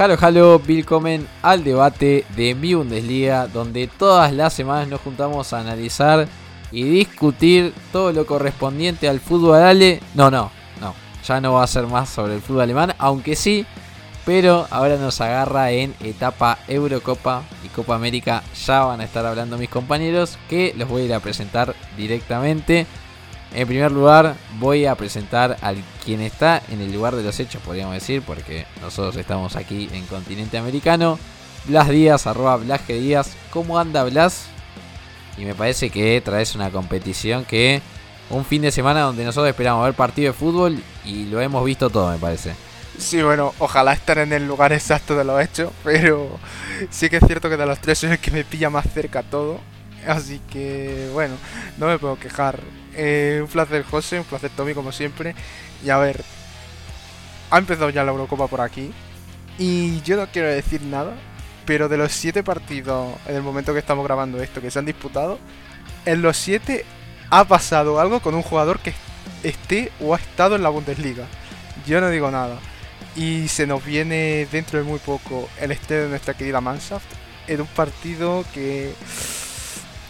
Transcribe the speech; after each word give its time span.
Halo, 0.00 0.16
halo, 0.18 0.62
willkommen 0.66 1.28
al 1.42 1.62
debate 1.62 2.24
de 2.34 2.54
mi 2.54 2.72
Bundesliga, 2.72 3.46
donde 3.48 3.86
todas 3.86 4.32
las 4.32 4.54
semanas 4.54 4.88
nos 4.88 5.02
juntamos 5.02 5.52
a 5.52 5.60
analizar 5.60 6.26
y 6.72 6.84
discutir 6.84 7.74
todo 7.92 8.10
lo 8.10 8.24
correspondiente 8.24 9.10
al 9.10 9.20
fútbol 9.20 9.58
ale. 9.58 10.00
No, 10.14 10.30
no, 10.30 10.50
no, 10.80 10.94
ya 11.22 11.42
no 11.42 11.52
va 11.52 11.64
a 11.64 11.66
ser 11.66 11.86
más 11.86 12.08
sobre 12.08 12.34
el 12.34 12.40
fútbol 12.40 12.62
alemán, 12.62 12.94
aunque 12.96 13.36
sí, 13.36 13.66
pero 14.24 14.66
ahora 14.70 14.96
nos 14.96 15.20
agarra 15.20 15.70
en 15.70 15.94
etapa 16.00 16.56
Eurocopa 16.66 17.42
y 17.62 17.68
Copa 17.68 17.94
América. 17.94 18.42
Ya 18.66 18.84
van 18.84 19.02
a 19.02 19.04
estar 19.04 19.26
hablando 19.26 19.58
mis 19.58 19.68
compañeros, 19.68 20.38
que 20.48 20.72
los 20.78 20.88
voy 20.88 21.02
a 21.02 21.04
ir 21.04 21.12
a 21.12 21.20
presentar 21.20 21.74
directamente. 21.98 22.86
En 23.52 23.66
primer 23.66 23.90
lugar, 23.90 24.36
voy 24.58 24.86
a 24.86 24.94
presentar 24.94 25.56
al 25.60 25.76
quien 26.04 26.20
está 26.20 26.62
en 26.70 26.80
el 26.80 26.92
lugar 26.92 27.16
de 27.16 27.24
los 27.24 27.40
hechos, 27.40 27.60
podríamos 27.62 27.94
decir, 27.94 28.22
porque 28.22 28.64
nosotros 28.80 29.16
estamos 29.16 29.56
aquí 29.56 29.88
en 29.92 30.06
continente 30.06 30.56
americano. 30.56 31.18
Blas 31.64 31.88
Díaz, 31.88 32.26
arroba 32.26 32.56
Blas 32.56 32.80
G. 32.86 33.00
Díaz. 33.00 33.36
¿Cómo 33.50 33.78
anda 33.78 34.04
Blas? 34.04 34.46
Y 35.36 35.44
me 35.44 35.54
parece 35.54 35.90
que 35.90 36.20
traes 36.24 36.54
una 36.54 36.70
competición 36.70 37.44
que 37.44 37.82
un 38.30 38.44
fin 38.44 38.62
de 38.62 38.70
semana 38.70 39.00
donde 39.00 39.24
nosotros 39.24 39.50
esperamos 39.50 39.84
ver 39.84 39.94
partido 39.94 40.32
de 40.32 40.38
fútbol 40.38 40.80
y 41.04 41.24
lo 41.24 41.40
hemos 41.40 41.64
visto 41.64 41.90
todo, 41.90 42.12
me 42.12 42.18
parece. 42.18 42.54
Sí, 42.98 43.22
bueno, 43.22 43.54
ojalá 43.58 43.92
estar 43.92 44.18
en 44.18 44.32
el 44.32 44.46
lugar 44.46 44.72
exacto 44.72 45.16
de 45.16 45.24
los 45.24 45.42
hechos, 45.42 45.72
pero 45.82 46.38
sí 46.90 47.08
que 47.08 47.16
es 47.16 47.24
cierto 47.26 47.48
que 47.48 47.56
de 47.56 47.66
los 47.66 47.80
tres 47.80 48.04
es 48.04 48.12
el 48.12 48.18
que 48.18 48.30
me 48.30 48.44
pilla 48.44 48.70
más 48.70 48.86
cerca 48.92 49.22
todo. 49.22 49.58
Así 50.06 50.40
que, 50.50 51.10
bueno, 51.12 51.34
no 51.78 51.86
me 51.86 51.98
puedo 51.98 52.18
quejar. 52.18 52.60
Eh, 52.94 53.40
un 53.42 53.48
placer 53.48 53.84
José, 53.84 54.18
un 54.18 54.24
placer 54.24 54.50
Tommy 54.56 54.74
como 54.74 54.92
siempre. 54.92 55.34
Y 55.84 55.90
a 55.90 55.98
ver, 55.98 56.22
ha 57.50 57.58
empezado 57.58 57.90
ya 57.90 58.04
la 58.04 58.12
Eurocopa 58.12 58.46
por 58.46 58.60
aquí. 58.60 58.92
Y 59.58 60.00
yo 60.02 60.16
no 60.16 60.26
quiero 60.28 60.48
decir 60.48 60.82
nada, 60.82 61.14
pero 61.66 61.88
de 61.88 61.96
los 61.96 62.12
siete 62.12 62.42
partidos 62.42 63.14
en 63.26 63.36
el 63.36 63.42
momento 63.42 63.72
que 63.72 63.78
estamos 63.78 64.04
grabando 64.04 64.42
esto 64.42 64.60
que 64.60 64.70
se 64.70 64.78
han 64.78 64.86
disputado, 64.86 65.38
en 66.06 66.22
los 66.22 66.36
siete 66.36 66.84
ha 67.30 67.44
pasado 67.44 68.00
algo 68.00 68.20
con 68.20 68.34
un 68.34 68.42
jugador 68.42 68.80
que 68.80 68.94
esté 69.42 69.92
o 70.00 70.14
ha 70.14 70.18
estado 70.18 70.56
en 70.56 70.62
la 70.62 70.70
Bundesliga. 70.70 71.26
Yo 71.86 72.00
no 72.00 72.08
digo 72.08 72.30
nada. 72.30 72.58
Y 73.16 73.48
se 73.48 73.66
nos 73.66 73.84
viene 73.84 74.46
dentro 74.50 74.78
de 74.78 74.84
muy 74.84 74.98
poco 74.98 75.48
el 75.60 75.72
este 75.72 75.94
de 75.94 76.08
nuestra 76.08 76.34
querida 76.34 76.60
Mannschaft 76.60 77.06
en 77.48 77.60
un 77.60 77.66
partido 77.66 78.44
que 78.54 78.94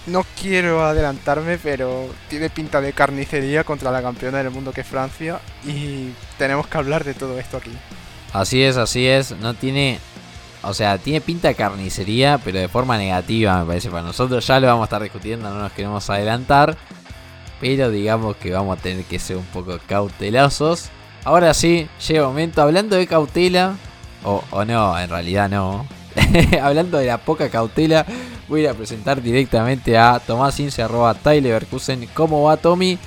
no 0.07 0.25
quiero 0.41 0.85
adelantarme, 0.85 1.59
pero 1.59 2.09
tiene 2.29 2.51
pinta 2.51 2.81
de 2.81 2.93
carnicería 2.93 3.65
contra 3.65 3.91
la 3.91 4.03
campeona 4.03 4.39
del 4.39 4.51
mundo 4.51 4.73
que 4.73 4.81
es 4.81 4.87
Francia 4.87 5.41
y 5.65 6.11
tenemos 6.39 6.67
que 6.67 6.79
hablar 6.79 7.05
de 7.05 7.15
todo 7.15 7.39
esto 7.39 7.59
aquí. 7.59 7.73
Así 8.33 8.63
es, 8.63 8.77
así 8.77 9.07
es. 9.07 9.33
No 9.33 9.55
tiene, 9.55 9.99
o 10.63 10.73
sea, 10.75 10.99
tiene 10.99 11.21
pinta 11.21 11.49
de 11.49 11.55
carnicería, 11.55 12.39
pero 12.45 12.59
de 12.59 12.69
forma 12.69 12.97
negativa, 12.97 13.61
me 13.61 13.67
parece. 13.67 13.91
Para 13.91 14.03
nosotros 14.03 14.47
ya 14.47 14.61
lo 14.61 14.67
vamos 14.67 14.83
a 14.83 14.85
estar 14.85 15.03
discutiendo, 15.03 15.51
no 15.51 15.61
nos 15.61 15.73
queremos 15.73 16.09
adelantar. 16.09 16.77
Pero 17.61 17.91
digamos 17.91 18.37
que 18.37 18.53
vamos 18.53 18.79
a 18.79 18.83
tener 18.83 19.05
que 19.05 19.19
ser 19.19 19.37
un 19.37 19.45
poco 19.47 19.79
cautelosos. 19.87 20.89
Ahora 21.25 21.53
sí, 21.53 21.89
llega 22.09 22.21
el 22.21 22.27
momento, 22.27 22.63
hablando 22.63 22.97
de 22.97 23.07
cautela, 23.07 23.75
o, 24.25 24.43
o 24.51 24.65
no, 24.65 24.99
en 24.99 25.11
realidad 25.11 25.51
no. 25.51 25.87
hablando 26.63 26.99
de 26.99 27.07
la 27.07 27.19
poca 27.19 27.51
cautela, 27.51 28.07
voy 28.51 28.67
a 28.67 28.75
presentar 28.75 29.23
directamente 29.23 29.97
a 29.97 30.19
Tomás 30.19 30.59
Ince, 30.59 30.83
arroba 30.83 31.15
Tyler 31.15 31.65
¿Cómo 32.13 32.43
va 32.43 32.57
Tommy? 32.57 32.99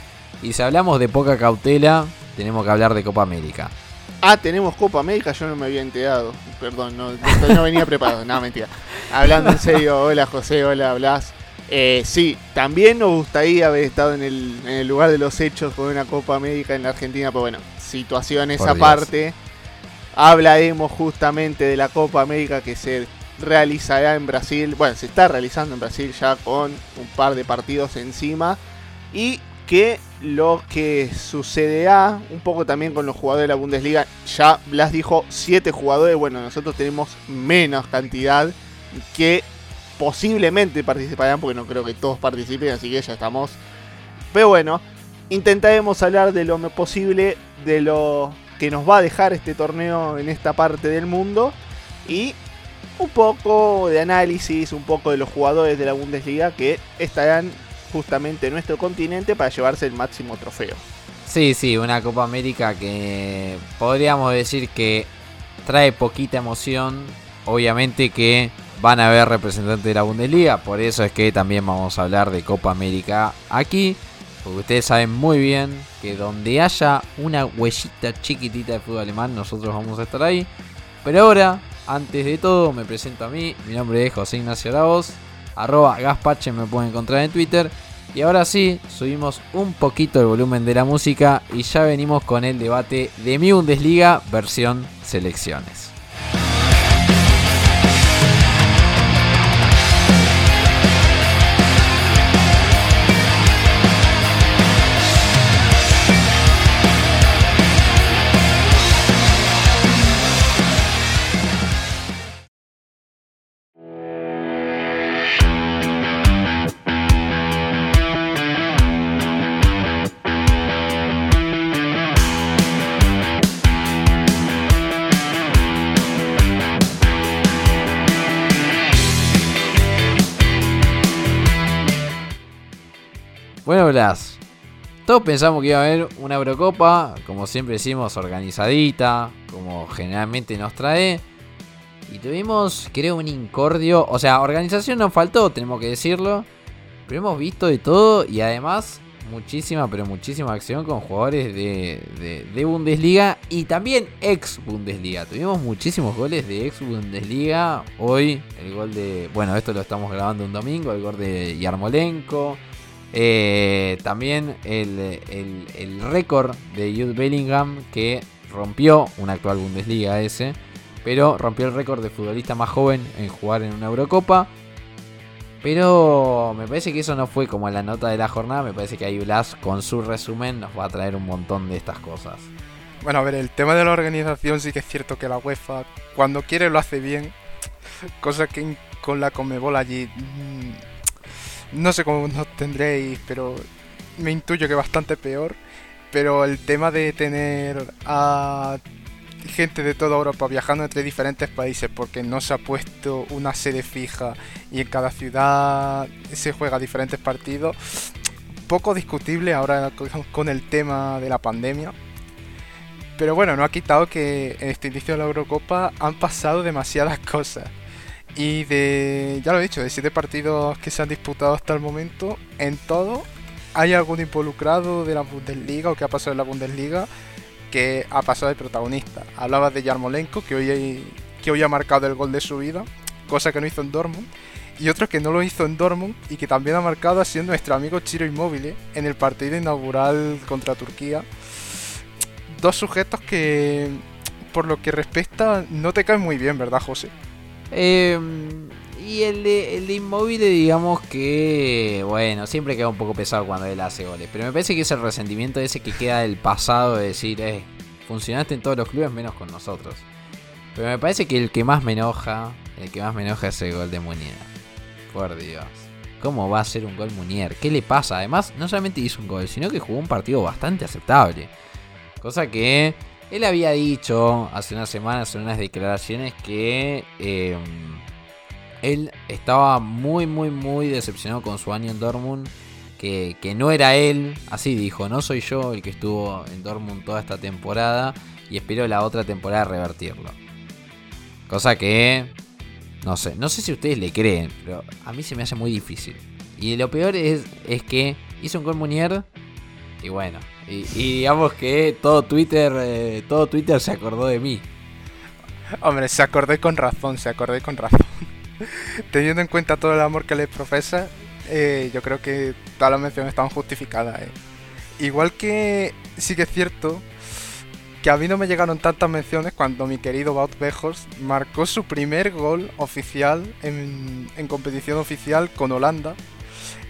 Y 0.42 0.54
si 0.54 0.62
hablamos 0.62 1.00
de 1.00 1.10
poca 1.10 1.38
cautela, 1.38 2.06
tenemos 2.38 2.64
que 2.64 2.72
hablar 2.72 2.94
de 2.94 3.04
Copa 3.04 3.24
América. 3.24 3.70
Ah, 4.22 4.38
tenemos 4.38 4.74
Copa 4.76 5.02
América, 5.02 5.34
yo 5.34 5.48
no 5.48 5.58
me 5.58 5.66
había 5.66 5.82
enterado. 5.82 6.32
Perdón, 6.62 6.96
no, 6.96 7.12
no 7.50 7.64
venía 7.64 7.86
preparado. 7.86 8.24
No, 8.24 8.40
mentira. 8.40 8.68
Hablando 9.12 9.50
en 9.50 9.60
serio, 9.60 10.02
hola 10.02 10.26
José, 10.26 10.64
hola 10.64 10.94
Blas. 10.94 11.34
Eh, 11.70 12.04
sí, 12.06 12.38
también 12.54 13.00
nos 13.00 13.10
gustaría 13.10 13.68
haber 13.68 13.84
estado 13.84 14.14
en 14.14 14.24
el, 14.24 14.88
lugar 14.88 15.12
de 15.12 15.18
los 15.18 15.42
hechos 15.42 15.74
con 15.74 15.88
una 15.88 16.06
Copa 16.06 16.38
América 16.38 16.74
en 16.74 16.84
la 16.84 16.90
Argentina, 16.90 17.32
pero 17.32 17.42
bueno, 17.42 17.58
situaciones 17.80 18.62
aparte. 18.62 19.34
Hablaremos 20.16 20.90
justamente 20.92 21.66
de 21.66 21.76
la 21.76 21.90
Copa 21.90 22.22
América 22.22 22.62
que 22.62 22.78
se 22.78 23.08
realizará 23.40 24.16
en 24.16 24.28
Brasil, 24.28 24.76
bueno, 24.76 24.96
se 24.96 25.08
está 25.08 25.28
realizando 25.28 25.74
en 25.74 25.80
Brasil 25.80 26.14
ya 26.20 26.36
con 26.36 26.72
un 26.72 27.08
par 27.16 27.36
de 27.36 27.46
partidos 27.46 27.96
encima 27.96 28.58
y 29.14 29.40
que 29.68 30.00
lo 30.22 30.62
que 30.70 31.12
sucederá 31.14 32.20
un 32.30 32.40
poco 32.40 32.66
también 32.66 32.94
con 32.94 33.06
los 33.06 33.16
jugadores 33.16 33.44
de 33.44 33.48
la 33.48 33.56
Bundesliga, 33.56 34.06
ya 34.38 34.60
Blas 34.68 34.92
dijo 34.92 35.26
7 35.30 35.72
jugadores, 35.72 36.16
bueno, 36.16 36.42
nosotros 36.42 36.76
tenemos 36.76 37.10
menos 37.28 37.88
cantidad 37.88 38.50
que 39.16 39.44
posiblemente 39.98 40.84
participarán, 40.84 41.40
porque 41.40 41.56
no 41.56 41.66
creo 41.66 41.84
que 41.84 41.94
todos 41.94 42.20
participen, 42.20 42.70
así 42.70 42.92
que 42.92 43.02
ya 43.02 43.14
estamos. 43.14 43.52
Pero 44.34 44.50
bueno, 44.50 44.82
intentaremos 45.30 46.02
hablar 46.04 46.34
de 46.34 46.46
lo 46.46 46.58
posible, 46.70 47.38
de 47.66 47.82
lo 47.82 48.34
que 48.60 48.72
nos 48.72 48.88
va 48.88 48.98
a 48.98 49.02
dejar 49.02 49.34
este 49.34 49.56
torneo 49.56 50.18
en 50.18 50.30
esta 50.30 50.54
parte 50.54 50.88
del 50.88 51.06
mundo 51.06 51.54
y 52.08 52.36
un 53.00 53.10
poco 53.10 53.90
de 53.90 54.02
análisis, 54.02 54.74
un 54.74 54.84
poco 54.84 55.12
de 55.12 55.18
los 55.18 55.30
jugadores 55.30 55.78
de 55.78 55.86
la 55.86 55.94
Bundesliga 55.94 56.52
que 56.52 56.80
estarán 57.00 57.52
justamente 57.92 58.48
en 58.48 58.54
nuestro 58.54 58.78
continente 58.78 59.36
para 59.36 59.50
llevarse 59.50 59.86
el 59.86 59.94
máximo 59.94 60.38
trofeo. 60.38 60.76
Sí, 61.26 61.54
sí, 61.54 61.78
una 61.78 62.02
Copa 62.02 62.24
América 62.24 62.76
que 62.76 63.58
podríamos 63.80 64.34
decir 64.34 64.70
que 64.70 65.06
trae 65.66 65.92
poquita 65.92 66.38
emoción. 66.38 67.04
Obviamente 67.46 68.10
que 68.10 68.52
van 68.82 69.00
a 69.00 69.10
haber 69.10 69.28
representantes 69.28 69.84
de 69.84 69.94
la 69.94 70.04
Bundesliga, 70.04 70.58
por 70.58 70.80
eso 70.80 71.04
es 71.04 71.12
que 71.12 71.32
también 71.32 71.66
vamos 71.66 72.00
a 72.00 72.04
hablar 72.04 72.32
de 72.32 72.42
Copa 72.44 72.72
América 72.72 73.34
aquí. 73.50 73.96
Porque 74.44 74.60
ustedes 74.60 74.86
saben 74.86 75.10
muy 75.10 75.40
bien 75.40 75.74
que 76.02 76.16
donde 76.16 76.60
haya 76.60 77.02
una 77.18 77.46
huellita 77.46 78.14
chiquitita 78.22 78.74
de 78.74 78.80
fútbol 78.82 79.00
alemán, 79.00 79.34
nosotros 79.34 79.74
vamos 79.74 80.00
a 80.00 80.04
estar 80.04 80.22
ahí. 80.22 80.46
Pero 81.04 81.22
ahora 81.22 81.60
antes 81.88 82.26
de 82.26 82.38
todo, 82.38 82.74
me 82.74 82.86
presento 82.86 83.26
a 83.26 83.30
mí. 83.30 83.56
Mi 83.68 83.74
nombre 83.74 84.06
es 84.06 84.14
José 84.14 84.38
Ignacio 84.38 84.72
Arauz. 84.72 85.10
Arroba 85.56 86.00
Gaspache 86.00 86.52
me 86.52 86.66
pueden 86.66 86.90
encontrar 86.90 87.24
en 87.24 87.32
Twitter. 87.32 87.70
Y 88.16 88.22
ahora 88.22 88.46
sí, 88.46 88.80
subimos 88.90 89.42
un 89.54 89.74
poquito 89.74 90.20
el 90.20 90.28
volumen 90.28 90.66
de 90.66 90.76
la 90.76 90.86
música 90.86 91.42
y 91.52 91.64
ya 91.64 91.84
venimos 91.84 92.24
con 92.24 92.44
el 92.44 92.60
debate 92.60 93.10
de 93.24 93.40
mi 93.40 93.52
Bundesliga 93.52 94.22
versión 94.32 94.86
selecciones. 95.04 95.93
Todos 135.06 135.22
pensamos 135.24 135.62
que 135.62 135.70
iba 135.70 135.80
a 135.80 135.86
haber 135.86 136.08
una 136.20 136.36
Eurocopa, 136.36 137.16
como 137.28 137.46
siempre 137.46 137.74
decimos, 137.74 138.16
organizadita, 138.16 139.32
como 139.52 139.88
generalmente 139.88 140.58
nos 140.58 140.74
trae. 140.74 141.20
Y 142.12 142.20
tuvimos, 142.20 142.90
creo, 142.94 143.18
un 143.18 143.28
incordio. 143.28 144.06
O 144.08 144.18
sea, 144.20 144.42
organización 144.42 145.00
nos 145.00 145.12
faltó, 145.12 145.50
tenemos 145.50 145.80
que 145.80 145.90
decirlo. 145.90 146.46
Pero 147.08 147.20
hemos 147.20 147.38
visto 147.38 147.68
de 147.68 147.80
todo 147.80 148.26
y 148.26 148.40
además 148.42 149.02
muchísima, 149.30 149.88
pero 149.90 150.06
muchísima 150.06 150.54
acción 150.54 150.86
con 150.86 151.02
jugadores 151.02 151.54
de, 151.54 152.48
de, 152.54 152.66
Bundesliga 152.66 153.38
y 153.50 153.66
también 153.66 154.08
ex 154.22 154.60
Bundesliga. 154.66 155.26
Tuvimos 155.26 155.60
muchísimos 155.60 156.16
goles 156.16 156.48
de 156.48 156.68
ex 156.68 156.80
Bundesliga. 156.80 157.84
Hoy 158.00 158.42
el 158.64 158.74
gol 158.74 158.94
de, 158.94 159.30
bueno, 159.34 159.56
esto 159.56 159.74
lo 159.74 159.82
estamos 159.82 160.12
grabando 160.12 160.46
un 160.46 160.54
domingo, 160.54 160.94
el 160.94 161.02
gol 161.02 161.18
de 161.18 161.58
Yarmolenko. 161.58 162.58
Eh, 163.14 163.98
también 164.04 164.56
el, 164.64 165.20
el 165.30 166.02
récord 166.02 166.56
de 166.76 166.92
Jude 166.92 167.14
Bellingham 167.14 167.84
que 167.94 168.22
rompió 168.52 169.06
un 169.18 169.30
actual 169.30 169.58
Bundesliga 169.58 170.22
ese, 170.22 170.54
pero 171.04 171.38
rompió 171.38 171.68
el 171.68 171.74
récord 171.74 172.02
de 172.02 172.10
futbolista 172.10 172.56
más 172.56 172.70
joven 172.70 173.06
en 173.18 173.28
jugar 173.28 173.64
en 173.64 173.74
una 173.74 173.88
Eurocopa. 173.88 174.48
Pero 175.62 176.54
me 176.58 176.68
parece 176.68 176.92
que 176.92 177.00
eso 177.00 177.16
no 177.16 177.26
fue 177.26 177.48
como 177.48 177.70
la 177.70 177.84
nota 177.84 178.10
de 178.10 178.18
la 178.18 178.28
jornada. 178.28 178.64
Me 178.64 178.74
parece 178.74 178.98
que 178.98 179.06
ahí 179.06 179.20
Blas, 179.20 179.56
con 179.56 179.82
su 179.82 180.02
resumen, 180.02 180.60
nos 180.60 180.78
va 180.78 180.86
a 180.86 180.90
traer 180.90 181.16
un 181.16 181.26
montón 181.26 181.70
de 181.70 181.78
estas 181.78 182.00
cosas. 182.00 182.38
Bueno, 183.02 183.20
a 183.20 183.22
ver, 183.24 183.36
el 183.36 183.50
tema 183.50 183.74
de 183.74 183.86
la 183.86 183.92
organización 183.92 184.60
sí 184.60 184.74
que 184.74 184.80
es 184.80 184.86
cierto 184.86 185.18
que 185.18 185.30
la 185.30 185.38
UEFA, 185.38 185.86
cuando 186.16 186.42
quiere, 186.42 186.70
lo 186.70 186.80
hace 186.80 187.00
bien. 187.00 187.32
Cosa 188.20 188.48
que 188.48 188.76
con 189.02 189.22
la 189.22 189.32
Comebol 189.32 189.78
allí. 189.78 190.10
No 191.74 191.92
sé 191.92 192.04
cómo 192.04 192.28
nos 192.28 192.48
tendréis, 192.56 193.20
pero 193.28 193.56
me 194.18 194.32
intuyo 194.32 194.68
que 194.68 194.76
bastante 194.76 195.18
peor. 195.18 195.56
Pero 196.12 196.46
el 196.46 196.60
tema 196.60 196.92
de 196.92 197.12
tener 197.14 197.92
a 198.06 198.78
gente 199.48 199.84
de 199.84 199.94
toda 199.94 200.16
Europa 200.18 200.48
viajando 200.48 200.84
entre 200.84 201.04
diferentes 201.04 201.50
países 201.50 201.90
porque 201.94 202.24
no 202.24 202.40
se 202.40 202.54
ha 202.54 202.58
puesto 202.58 203.26
una 203.30 203.54
sede 203.54 203.84
fija 203.84 204.34
y 204.72 204.82
en 204.82 204.88
cada 204.88 205.12
ciudad 205.12 206.08
se 206.32 206.52
juega 206.52 206.80
diferentes 206.80 207.20
partidos. 207.20 207.76
Poco 208.68 208.94
discutible 208.94 209.54
ahora 209.54 209.92
con 210.32 210.50
el 210.50 210.68
tema 210.70 211.20
de 211.20 211.30
la 211.30 211.40
pandemia. 211.40 211.92
Pero 213.18 213.36
bueno, 213.36 213.56
no 213.56 213.64
ha 213.64 213.70
quitado 213.70 214.08
que 214.08 214.58
en 214.60 214.70
este 214.70 214.88
inicio 214.88 215.14
de 215.14 215.20
la 215.20 215.26
Eurocopa 215.26 215.92
han 216.00 216.16
pasado 216.16 216.64
demasiadas 216.64 217.20
cosas. 217.32 217.70
Y 218.36 218.64
de, 218.64 219.42
ya 219.44 219.52
lo 219.52 219.60
he 219.60 219.64
dicho, 219.64 219.82
de 219.84 219.90
siete 219.90 220.10
partidos 220.10 220.78
que 220.80 220.90
se 220.90 221.02
han 221.02 221.10
disputado 221.10 221.54
hasta 221.54 221.74
el 221.74 221.80
momento, 221.80 222.38
en 222.58 222.78
todo 222.78 223.24
hay 223.74 223.94
algún 223.94 224.20
involucrado 224.20 225.04
de 225.06 225.16
la 225.16 225.22
Bundesliga 225.22 225.92
o 225.92 225.96
que 225.96 226.04
ha 226.04 226.08
pasado 226.08 226.32
en 226.32 226.38
la 226.38 226.44
Bundesliga 226.44 227.08
que 227.72 228.06
ha 228.12 228.22
pasado 228.22 228.50
de 228.50 228.56
protagonista. 228.56 229.24
Hablabas 229.36 229.74
de 229.74 229.82
Yarmolenko, 229.82 230.44
que 230.44 230.54
hoy, 230.54 231.64
ha 231.64 231.68
marcado 231.68 232.06
el 232.06 232.14
gol 232.14 232.32
de 232.32 232.40
su 232.40 232.60
vida, 232.60 232.86
cosa 233.28 233.52
que 233.52 233.60
no 233.60 233.66
hizo 233.66 233.82
en 233.82 233.92
Dortmund. 233.92 234.28
Y 234.80 234.90
otro 234.90 235.10
que 235.10 235.20
no 235.20 235.32
lo 235.32 235.42
hizo 235.42 235.66
en 235.66 235.76
Dortmund 235.76 236.16
y 236.30 236.38
que 236.38 236.48
también 236.48 236.76
ha 236.76 236.82
marcado 236.82 237.20
ha 237.20 237.26
sido 237.26 237.46
nuestro 237.46 237.74
amigo 237.74 238.00
Chiro 238.00 238.26
Immobile 238.26 238.76
en 238.94 239.06
el 239.06 239.16
partido 239.16 239.58
inaugural 239.58 240.40
contra 240.48 240.76
Turquía. 240.76 241.24
Dos 242.62 242.76
sujetos 242.76 243.22
que, 243.22 243.90
por 244.52 244.68
lo 244.68 244.80
que 244.80 244.92
respecta, 244.92 245.66
no 245.70 245.94
te 245.94 246.04
caen 246.04 246.22
muy 246.22 246.38
bien, 246.38 246.60
¿verdad, 246.60 246.80
José? 246.80 247.10
Eh, 247.74 248.20
y 249.06 249.24
el 249.24 249.44
de, 249.44 249.78
el 249.78 249.88
de 249.88 249.96
Inmóvil, 249.96 250.40
digamos 250.40 251.02
que, 251.02 252.06
bueno, 252.08 252.48
siempre 252.48 252.78
queda 252.78 252.88
un 252.88 252.96
poco 252.96 253.14
pesado 253.14 253.46
cuando 253.46 253.66
él 253.66 253.80
hace 253.82 254.06
goles. 254.06 254.30
Pero 254.32 254.46
me 254.46 254.52
parece 254.52 254.76
que 254.76 254.82
es 254.82 254.92
el 254.92 255.02
resentimiento 255.02 255.60
ese 255.60 255.82
que 255.82 255.92
queda 255.92 256.22
del 256.22 256.38
pasado 256.38 256.96
de 256.96 257.08
decir, 257.08 257.42
eh, 257.42 257.64
funcionaste 258.08 258.54
en 258.54 258.62
todos 258.62 258.78
los 258.78 258.88
clubes 258.88 259.12
menos 259.12 259.34
con 259.34 259.50
nosotros. 259.50 259.96
Pero 260.76 260.88
me 260.88 260.98
parece 260.98 261.26
que 261.26 261.38
el 261.38 261.52
que 261.52 261.64
más 261.64 261.84
me 261.84 261.94
enoja, 261.94 262.54
el 262.82 262.92
que 262.92 263.02
más 263.02 263.14
me 263.14 263.24
enoja 263.24 263.50
es 263.50 263.62
el 263.62 263.74
gol 263.74 263.92
de 263.92 264.00
Munier. 264.00 264.34
Por 265.12 265.36
Dios. 265.36 265.66
¿Cómo 266.22 266.50
va 266.50 266.62
a 266.62 266.66
ser 266.66 266.86
un 266.86 266.96
gol 266.96 267.12
Munier? 267.12 267.56
¿Qué 267.56 267.70
le 267.70 267.82
pasa? 267.82 268.18
Además, 268.18 268.54
no 268.58 268.68
solamente 268.70 269.02
hizo 269.02 269.22
un 269.22 269.28
gol, 269.28 269.48
sino 269.50 269.70
que 269.70 269.80
jugó 269.80 270.00
un 270.00 270.08
partido 270.08 270.42
bastante 270.42 270.86
aceptable. 270.86 271.50
Cosa 272.22 272.48
que 272.48 272.96
él 273.34 273.44
había 273.46 273.72
dicho 273.72 274.48
hace 274.54 274.76
unas 274.76 274.90
semanas 274.90 275.34
en 275.34 275.42
unas 275.42 275.58
declaraciones 275.58 276.34
que... 276.46 277.04
Eh, 277.18 277.58
él 278.84 279.12
estaba 279.28 279.80
muy, 279.80 280.28
muy, 280.28 280.52
muy 280.52 280.88
decepcionado 280.88 281.42
con 281.42 281.58
su 281.58 281.74
año 281.74 281.90
en 281.90 282.00
Dortmund. 282.00 282.48
Que, 283.00 283.36
no 283.58 283.72
era 283.72 283.96
él, 283.96 284.34
así 284.50 284.76
dijo, 284.76 285.10
no 285.10 285.22
soy 285.22 285.42
yo 285.42 285.74
el 285.74 285.82
que 285.82 285.90
estuvo 285.90 286.46
en 286.54 286.64
Dortmund 286.64 287.04
toda 287.04 287.20
esta 287.20 287.38
temporada 287.38 288.14
y 288.50 288.56
espero 288.56 288.88
la 288.88 289.04
otra 289.04 289.26
temporada 289.26 289.66
revertirlo. 289.66 290.30
Cosa 291.50 291.76
que, 291.76 292.32
no 293.04 293.18
sé, 293.18 293.36
no 293.36 293.50
sé 293.50 293.62
si 293.62 293.74
ustedes 293.74 293.98
le 293.98 294.14
creen, 294.14 294.52
pero 294.64 294.86
a 295.04 295.12
mí 295.12 295.22
se 295.22 295.36
me 295.36 295.44
hace 295.44 295.56
muy 295.56 295.70
difícil. 295.72 296.16
Y 296.58 296.78
lo 296.78 296.90
peor 296.90 297.18
es, 297.18 297.44
es 297.68 297.84
que 297.84 298.16
hizo 298.42 298.60
un 298.60 298.64
gol 298.64 298.76
Munier 298.76 299.26
y 300.04 300.10
bueno, 300.10 300.40
y, 300.68 300.84
digamos 300.84 301.54
que 301.54 301.98
todo 302.02 302.24
Twitter, 302.24 302.74
eh, 302.76 303.24
todo 303.28 303.48
Twitter 303.48 303.80
se 303.80 303.92
acordó 303.92 304.28
de 304.28 304.40
mí. 304.40 304.62
Hombre, 305.80 306.10
se 306.10 306.22
acordó 306.22 306.60
con 306.60 306.76
razón, 306.76 307.18
se 307.18 307.30
acordó 307.30 307.60
con 307.62 307.78
razón. 307.78 308.02
teniendo 309.12 309.42
en 309.42 309.48
cuenta 309.48 309.78
todo 309.78 309.94
el 309.94 310.02
amor 310.02 310.26
que 310.26 310.36
le 310.36 310.48
profesa, 310.48 311.08
eh, 311.50 311.90
yo 311.94 312.02
creo 312.02 312.22
que 312.22 312.54
todas 312.78 312.92
las 312.92 313.00
menciones 313.00 313.30
están 313.30 313.50
justificadas. 313.50 314.22
Eh. 314.22 314.30
Igual 315.00 315.32
que 315.32 315.94
sí 316.18 316.36
que 316.36 316.44
es 316.44 316.50
cierto 316.50 317.02
que 318.02 318.10
a 318.10 318.18
mí 318.18 318.28
no 318.28 318.38
me 318.38 318.48
llegaron 318.48 318.80
tantas 318.80 319.10
menciones 319.10 319.54
cuando 319.54 319.88
mi 319.88 319.98
querido 319.98 320.34
Wout 320.34 320.60
Bejos 320.60 321.08
marcó 321.22 321.66
su 321.66 321.86
primer 321.86 322.32
gol 322.32 322.70
oficial 322.76 323.56
en, 323.64 324.30
en 324.36 324.48
competición 324.50 324.98
oficial 324.98 325.50
con 325.50 325.72
Holanda 325.72 326.14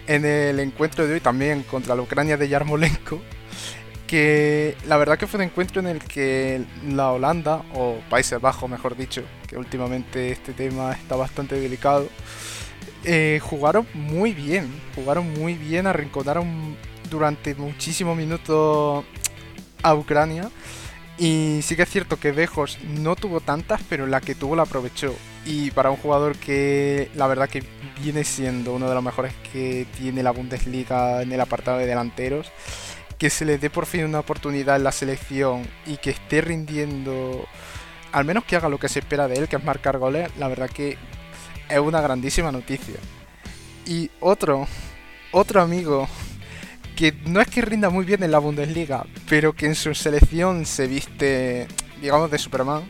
en 0.06 0.24
el 0.24 0.60
encuentro 0.60 1.06
de 1.06 1.14
hoy 1.14 1.20
también 1.20 1.62
contra 1.62 1.94
la 1.94 2.02
Ucrania 2.02 2.36
de 2.36 2.48
Yarmolenko 2.48 3.20
que 4.06 4.76
la 4.86 4.96
verdad 4.96 5.18
que 5.18 5.26
fue 5.26 5.38
un 5.38 5.44
encuentro 5.44 5.80
en 5.80 5.86
el 5.86 5.98
que 6.00 6.64
la 6.88 7.10
Holanda, 7.10 7.62
o 7.74 7.98
Países 8.10 8.40
Bajos 8.40 8.68
mejor 8.68 8.96
dicho, 8.96 9.22
que 9.48 9.56
últimamente 9.56 10.30
este 10.30 10.52
tema 10.52 10.92
está 10.92 11.16
bastante 11.16 11.58
delicado, 11.58 12.08
eh, 13.04 13.40
jugaron 13.42 13.86
muy 13.94 14.32
bien, 14.32 14.68
jugaron 14.94 15.32
muy 15.32 15.54
bien, 15.54 15.86
arrinconaron 15.86 16.76
durante 17.10 17.54
muchísimos 17.54 18.16
minutos 18.16 19.04
a 19.82 19.94
Ucrania. 19.94 20.50
Y 21.16 21.60
sí 21.62 21.76
que 21.76 21.82
es 21.82 21.90
cierto 21.90 22.18
que 22.18 22.32
Bejos 22.32 22.78
no 22.82 23.14
tuvo 23.14 23.40
tantas, 23.40 23.80
pero 23.88 24.06
la 24.06 24.20
que 24.20 24.34
tuvo 24.34 24.56
la 24.56 24.62
aprovechó. 24.62 25.14
Y 25.46 25.70
para 25.70 25.90
un 25.90 25.96
jugador 25.96 26.36
que 26.36 27.10
la 27.14 27.26
verdad 27.26 27.48
que 27.48 27.62
viene 28.02 28.24
siendo 28.24 28.74
uno 28.74 28.88
de 28.88 28.94
los 28.94 29.02
mejores 29.02 29.32
que 29.52 29.86
tiene 29.96 30.22
la 30.22 30.30
Bundesliga 30.30 31.22
en 31.22 31.32
el 31.32 31.40
apartado 31.40 31.78
de 31.78 31.86
delanteros, 31.86 32.50
que 33.18 33.30
se 33.30 33.44
le 33.44 33.58
dé 33.58 33.70
por 33.70 33.86
fin 33.86 34.04
una 34.04 34.20
oportunidad 34.20 34.76
en 34.76 34.84
la 34.84 34.92
selección 34.92 35.66
y 35.86 35.96
que 35.96 36.10
esté 36.10 36.40
rindiendo, 36.40 37.46
al 38.12 38.24
menos 38.24 38.44
que 38.44 38.56
haga 38.56 38.68
lo 38.68 38.78
que 38.78 38.88
se 38.88 38.98
espera 38.98 39.28
de 39.28 39.36
él, 39.36 39.48
que 39.48 39.56
es 39.56 39.64
marcar 39.64 39.98
goles, 39.98 40.30
la 40.38 40.48
verdad 40.48 40.70
que 40.70 40.98
es 41.68 41.78
una 41.78 42.00
grandísima 42.00 42.52
noticia. 42.52 42.96
Y 43.86 44.10
otro, 44.20 44.66
otro 45.32 45.60
amigo 45.60 46.08
que 46.96 47.12
no 47.26 47.40
es 47.40 47.48
que 47.48 47.60
rinda 47.60 47.90
muy 47.90 48.04
bien 48.04 48.22
en 48.22 48.30
la 48.30 48.38
Bundesliga, 48.38 49.04
pero 49.28 49.52
que 49.52 49.66
en 49.66 49.74
su 49.74 49.94
selección 49.94 50.64
se 50.64 50.86
viste, 50.86 51.66
digamos, 52.00 52.30
de 52.30 52.38
Superman, 52.38 52.84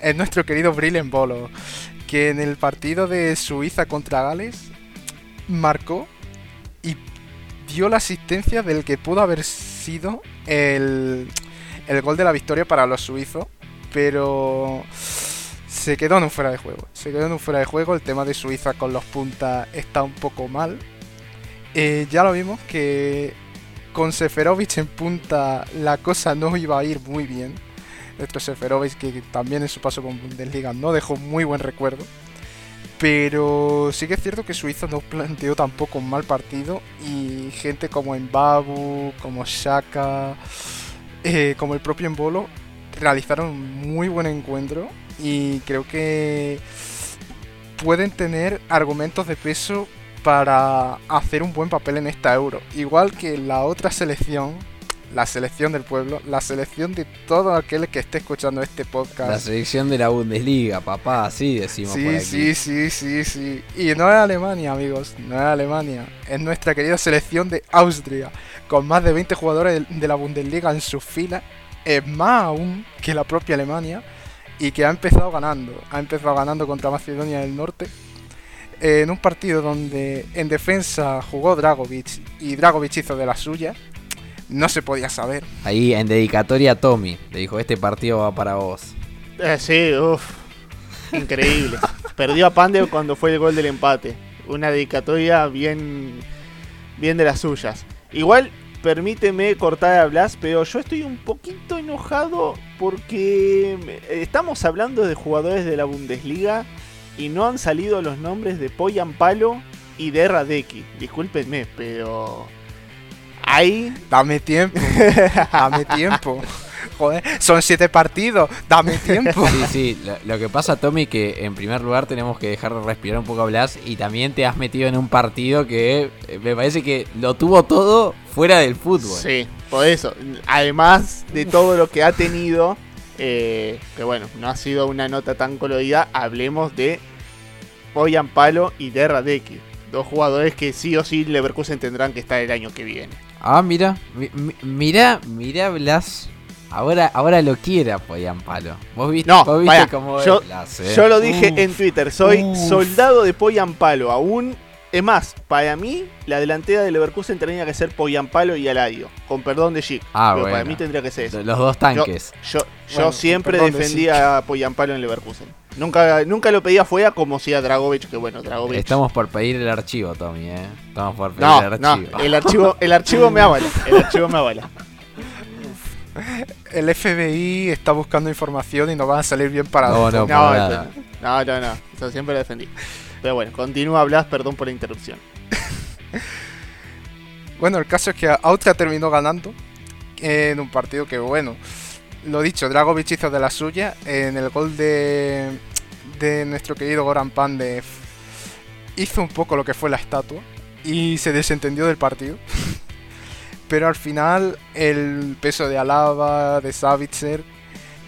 es 0.00 0.16
nuestro 0.16 0.44
querido 0.44 0.72
Brillen 0.72 1.10
Bolo, 1.10 1.50
que 2.14 2.28
en 2.28 2.38
el 2.38 2.54
partido 2.54 3.08
de 3.08 3.34
Suiza 3.34 3.86
contra 3.86 4.22
Gales 4.22 4.70
marcó 5.48 6.06
y 6.80 6.96
dio 7.66 7.88
la 7.88 7.96
asistencia 7.96 8.62
del 8.62 8.84
que 8.84 8.96
pudo 8.96 9.20
haber 9.20 9.42
sido 9.42 10.22
el, 10.46 11.28
el 11.88 12.02
gol 12.02 12.16
de 12.16 12.22
la 12.22 12.30
victoria 12.30 12.66
para 12.66 12.86
los 12.86 13.00
suizos, 13.00 13.46
pero 13.92 14.84
se 15.66 15.96
quedó 15.96 16.18
en 16.18 16.22
un 16.22 16.30
fuera 16.30 16.52
de 16.52 16.56
juego. 16.56 16.86
Se 16.92 17.10
quedó 17.10 17.26
en 17.26 17.32
un 17.32 17.40
fuera 17.40 17.58
de 17.58 17.64
juego. 17.64 17.94
El 17.96 18.02
tema 18.02 18.24
de 18.24 18.32
Suiza 18.32 18.74
con 18.74 18.92
los 18.92 19.02
puntas 19.06 19.66
está 19.72 20.04
un 20.04 20.12
poco 20.12 20.46
mal. 20.46 20.78
Eh, 21.74 22.06
ya 22.12 22.22
lo 22.22 22.30
vimos 22.30 22.60
que 22.68 23.34
con 23.92 24.12
Seferovic 24.12 24.78
en 24.78 24.86
punta 24.86 25.64
la 25.80 25.96
cosa 25.96 26.36
no 26.36 26.56
iba 26.56 26.78
a 26.78 26.84
ir 26.84 27.00
muy 27.00 27.26
bien. 27.26 27.56
Nuestro 28.18 28.40
Seferovic 28.40 28.96
que 28.98 29.22
también 29.32 29.62
en 29.62 29.68
su 29.68 29.80
paso 29.80 30.02
con 30.02 30.20
Bundesliga 30.20 30.72
no 30.72 30.92
dejó 30.92 31.16
muy 31.16 31.44
buen 31.44 31.60
recuerdo. 31.60 32.04
Pero 32.98 33.90
sí 33.92 34.06
que 34.06 34.14
es 34.14 34.22
cierto 34.22 34.44
que 34.44 34.54
Suiza 34.54 34.86
no 34.86 35.00
planteó 35.00 35.56
tampoco 35.56 35.98
un 35.98 36.08
mal 36.08 36.24
partido 36.24 36.80
y 37.04 37.50
gente 37.50 37.88
como 37.88 38.16
Mbabu, 38.16 39.12
como 39.20 39.44
Shaka, 39.44 40.36
eh, 41.24 41.54
como 41.58 41.74
el 41.74 41.80
propio 41.80 42.06
Embolo 42.06 42.46
realizaron 43.00 43.60
muy 43.80 44.08
buen 44.08 44.26
encuentro 44.26 44.88
y 45.18 45.58
creo 45.60 45.86
que 45.86 46.60
pueden 47.82 48.10
tener 48.10 48.60
argumentos 48.68 49.26
de 49.26 49.36
peso 49.36 49.88
para 50.22 50.94
hacer 51.08 51.42
un 51.42 51.52
buen 51.52 51.68
papel 51.68 51.98
en 51.98 52.06
esta 52.06 52.34
Euro. 52.34 52.60
Igual 52.74 53.12
que 53.12 53.36
la 53.36 53.64
otra 53.64 53.90
selección, 53.90 54.54
la 55.14 55.26
selección 55.26 55.72
del 55.72 55.82
pueblo, 55.82 56.20
la 56.26 56.40
selección 56.40 56.92
de 56.92 57.04
todo 57.26 57.54
aquel 57.54 57.88
que 57.88 58.00
esté 58.00 58.18
escuchando 58.18 58.62
este 58.62 58.84
podcast. 58.84 59.30
La 59.30 59.38
selección 59.38 59.88
de 59.88 59.98
la 59.98 60.08
Bundesliga, 60.08 60.80
papá, 60.80 61.26
así 61.26 61.58
decimos 61.58 61.94
sí, 61.94 62.04
por 62.04 62.14
aquí. 62.14 62.24
Sí, 62.24 62.54
sí, 62.54 62.90
sí, 62.90 63.24
sí. 63.24 63.64
Y 63.76 63.94
no 63.94 64.10
es 64.10 64.16
Alemania, 64.16 64.72
amigos, 64.72 65.14
no 65.18 65.36
es 65.36 65.40
Alemania. 65.40 66.06
Es 66.28 66.40
nuestra 66.40 66.74
querida 66.74 66.98
selección 66.98 67.48
de 67.48 67.62
Austria, 67.70 68.30
con 68.68 68.86
más 68.86 69.04
de 69.04 69.12
20 69.12 69.34
jugadores 69.34 69.82
de 69.88 70.08
la 70.08 70.16
Bundesliga 70.16 70.72
en 70.72 70.80
sus 70.80 71.04
filas. 71.04 71.42
Es 71.84 72.04
más 72.06 72.44
aún 72.44 72.84
que 73.00 73.14
la 73.14 73.24
propia 73.24 73.54
Alemania. 73.54 74.02
Y 74.56 74.70
que 74.70 74.84
ha 74.84 74.90
empezado 74.90 75.32
ganando. 75.32 75.82
Ha 75.90 75.98
empezado 75.98 76.32
ganando 76.32 76.64
contra 76.64 76.88
Macedonia 76.88 77.40
del 77.40 77.56
Norte 77.56 77.86
en 78.80 79.10
un 79.10 79.16
partido 79.16 79.62
donde 79.62 80.26
en 80.34 80.48
defensa 80.48 81.20
jugó 81.22 81.56
Dragovic 81.56 82.20
y 82.40 82.56
Dragovic 82.56 82.96
hizo 82.98 83.16
de 83.16 83.26
la 83.26 83.36
suya, 83.36 83.74
no 84.48 84.68
se 84.68 84.82
podía 84.82 85.08
saber. 85.08 85.44
Ahí 85.64 85.94
en 85.94 86.06
dedicatoria 86.06 86.72
a 86.72 86.74
Tommy, 86.76 87.18
le 87.30 87.40
dijo, 87.40 87.58
este 87.58 87.76
partido 87.76 88.18
va 88.18 88.34
para 88.34 88.54
vos. 88.56 88.94
Eh, 89.38 89.56
sí, 89.58 89.92
uff, 89.96 90.30
increíble. 91.12 91.78
Perdió 92.16 92.46
a 92.46 92.50
Pande 92.50 92.86
cuando 92.86 93.16
fue 93.16 93.32
el 93.32 93.38
gol 93.38 93.54
del 93.54 93.66
empate. 93.66 94.14
Una 94.46 94.70
dedicatoria 94.70 95.46
bien, 95.46 96.20
bien 96.98 97.16
de 97.16 97.24
las 97.24 97.40
suyas. 97.40 97.84
Igual, 98.12 98.50
permíteme 98.82 99.56
cortar 99.56 99.98
a 99.98 100.06
Blas, 100.06 100.38
pero 100.40 100.62
yo 100.62 100.78
estoy 100.78 101.02
un 101.02 101.16
poquito 101.16 101.78
enojado 101.78 102.54
porque 102.78 103.98
estamos 104.10 104.64
hablando 104.64 105.06
de 105.06 105.14
jugadores 105.14 105.64
de 105.64 105.76
la 105.76 105.84
Bundesliga 105.84 106.66
y 107.16 107.28
no 107.28 107.46
han 107.46 107.58
salido 107.58 108.02
los 108.02 108.18
nombres 108.18 108.58
de 108.60 108.70
Poyan 108.70 109.12
Palo 109.14 109.60
y 109.98 110.10
de 110.10 110.28
Radeki. 110.28 110.84
Discúlpenme, 110.98 111.66
pero. 111.76 112.46
Ahí. 113.46 113.94
Dame 114.10 114.40
tiempo. 114.40 114.80
Dame 115.52 115.84
tiempo. 115.84 116.42
Joder, 116.98 117.22
son 117.40 117.60
siete 117.62 117.88
partidos. 117.88 118.48
Dame 118.68 118.98
tiempo. 118.98 119.46
Sí, 119.48 119.64
sí. 119.70 120.02
Lo, 120.24 120.38
que 120.38 120.48
pasa, 120.48 120.76
Tommy, 120.76 121.06
que 121.06 121.44
en 121.44 121.54
primer 121.54 121.80
lugar 121.80 122.06
tenemos 122.06 122.38
que 122.38 122.48
dejar 122.48 122.74
de 122.74 122.80
respirar 122.82 123.18
un 123.18 123.24
poco 123.24 123.42
a 123.42 123.46
Blas. 123.46 123.78
Y 123.84 123.96
también 123.96 124.32
te 124.32 124.46
has 124.46 124.56
metido 124.56 124.88
en 124.88 124.96
un 124.96 125.08
partido 125.08 125.66
que 125.66 126.10
eh, 126.28 126.38
me 126.42 126.54
parece 126.54 126.82
que 126.82 127.06
lo 127.20 127.34
tuvo 127.34 127.64
todo 127.64 128.14
fuera 128.34 128.58
del 128.58 128.76
fútbol. 128.76 129.18
Sí, 129.18 129.46
por 129.70 129.86
eso. 129.86 130.14
Además 130.46 131.24
de 131.32 131.44
todo 131.46 131.76
lo 131.76 131.88
que 131.88 132.02
ha 132.02 132.12
tenido 132.12 132.76
eh, 133.18 133.78
que 133.96 134.02
bueno, 134.02 134.26
no 134.40 134.48
ha 134.48 134.56
sido 134.56 134.86
una 134.86 135.08
nota 135.08 135.34
tan 135.34 135.58
colorida. 135.58 136.08
Hablemos 136.12 136.74
de 136.76 137.00
Boyan 137.94 138.28
Palo 138.28 138.72
y 138.78 138.90
de 138.90 139.08
Radeki. 139.08 139.60
Dos 139.92 140.06
jugadores 140.06 140.54
que 140.54 140.72
sí 140.72 140.96
o 140.96 141.04
sí 141.04 141.24
Leverkusen 141.24 141.78
tendrán 141.78 142.12
que 142.12 142.20
estar 142.20 142.40
el 142.40 142.50
año 142.50 142.72
que 142.72 142.84
viene. 142.84 143.14
Ah, 143.46 143.60
mira, 143.60 143.94
mira, 144.62 145.20
mira 145.26 145.68
Blas. 145.68 146.30
Ahora, 146.70 147.10
ahora 147.12 147.42
lo 147.42 147.56
quiere 147.56 147.92
a 147.92 147.98
Poyan 147.98 148.40
Palo. 148.40 148.74
¿Vos 148.96 149.12
viste, 149.12 149.30
no, 149.30 149.44
¿vos 149.44 149.60
viste 149.60 149.86
cómo 149.90 150.24
yo, 150.24 150.40
Blas, 150.40 150.80
eh? 150.80 150.94
yo 150.96 151.08
lo 151.08 151.20
dije 151.20 151.52
en 151.54 151.74
Twitter, 151.74 152.10
soy 152.10 152.42
soldado 152.56 153.22
de 153.22 153.34
Poyan 153.34 153.74
Palo. 153.74 154.10
Aún 154.10 154.56
es 154.94 155.02
más, 155.02 155.34
para 155.46 155.76
mí, 155.76 156.06
la 156.24 156.40
delantera 156.40 156.82
de 156.82 156.90
Leverkusen 156.90 157.38
tendría 157.38 157.66
que 157.66 157.74
ser 157.74 157.90
Poyampalo 157.90 158.56
y 158.56 158.66
Aladio. 158.66 159.10
Con 159.28 159.42
perdón 159.42 159.74
de 159.74 159.82
Chic. 159.82 160.02
Ah, 160.14 160.32
pero 160.36 160.50
para 160.50 160.64
mí 160.64 160.74
tendría 160.74 161.02
que 161.02 161.10
ser 161.10 161.26
eso. 161.26 161.42
Los 161.42 161.58
dos 161.58 161.76
tanques. 161.76 162.32
Yo, 162.50 162.60
yo, 162.88 163.12
siempre 163.12 163.58
defendía 163.58 164.38
a 164.38 164.42
Poyampalo 164.42 164.94
en 164.94 165.02
Leverkusen. 165.02 165.48
Nunca, 165.76 166.24
nunca 166.24 166.52
lo 166.52 166.62
pedía 166.62 166.84
fuera 166.84 167.10
como 167.10 167.38
si 167.38 167.52
a 167.52 167.60
Dragovich, 167.60 168.08
que 168.08 168.16
bueno, 168.16 168.42
Dragovich. 168.42 168.78
Estamos 168.78 169.10
por 169.10 169.28
pedir 169.28 169.56
el 169.56 169.68
archivo, 169.68 170.14
Tommy, 170.14 170.50
¿eh? 170.50 170.66
Estamos 170.88 171.16
por 171.16 171.32
pedir 171.32 171.48
no, 171.48 171.60
el 171.60 171.72
archivo. 171.72 172.10
No, 172.12 172.18
el 172.20 172.34
archivo, 172.34 172.76
el 172.80 172.92
archivo 172.92 173.30
me 173.30 173.40
avala. 173.40 173.66
El 173.86 173.96
archivo 173.96 174.28
me 174.28 174.38
avala. 174.38 174.70
El 176.70 176.94
FBI 176.94 177.70
está 177.70 177.90
buscando 177.90 178.30
información 178.30 178.90
y 178.90 178.94
no 178.94 179.06
va 179.06 179.18
a 179.18 179.22
salir 179.24 179.50
bien 179.50 179.66
para 179.66 179.88
no, 179.88 180.10
no, 180.12 180.26
no, 180.26 180.54
no, 180.54 181.44
no, 181.44 181.60
no, 181.60 181.72
Eso 181.96 182.10
siempre 182.10 182.34
lo 182.34 182.38
defendí. 182.38 182.68
Pero 183.20 183.34
bueno, 183.34 183.52
continúa 183.52 184.04
Blas, 184.04 184.26
perdón 184.26 184.54
por 184.54 184.68
la 184.68 184.72
interrupción. 184.72 185.18
bueno, 187.58 187.78
el 187.78 187.86
caso 187.86 188.10
es 188.10 188.16
que 188.16 188.32
Austria 188.42 188.74
terminó 188.74 189.10
ganando 189.10 189.52
en 190.18 190.60
un 190.60 190.70
partido 190.70 191.06
que, 191.06 191.18
bueno, 191.18 191.56
lo 192.26 192.42
dicho, 192.42 192.68
Dragovic 192.68 193.10
hizo 193.12 193.30
de 193.30 193.40
la 193.40 193.50
suya. 193.50 193.94
En 194.06 194.36
el 194.36 194.50
gol 194.50 194.76
de, 194.76 195.58
de 196.18 196.44
nuestro 196.44 196.74
querido 196.74 197.04
Goran 197.04 197.30
Pandev 197.30 197.84
hizo 198.96 199.22
un 199.22 199.28
poco 199.28 199.56
lo 199.56 199.64
que 199.64 199.74
fue 199.74 199.90
la 199.90 199.96
estatua 199.96 200.40
y 200.84 201.18
se 201.18 201.32
desentendió 201.32 201.86
del 201.86 201.96
partido. 201.96 202.36
Pero 203.68 203.88
al 203.88 203.94
final 203.94 204.58
el 204.74 205.36
peso 205.40 205.68
de 205.68 205.78
Alaba, 205.78 206.60
de 206.60 206.72
Savitzer 206.72 207.42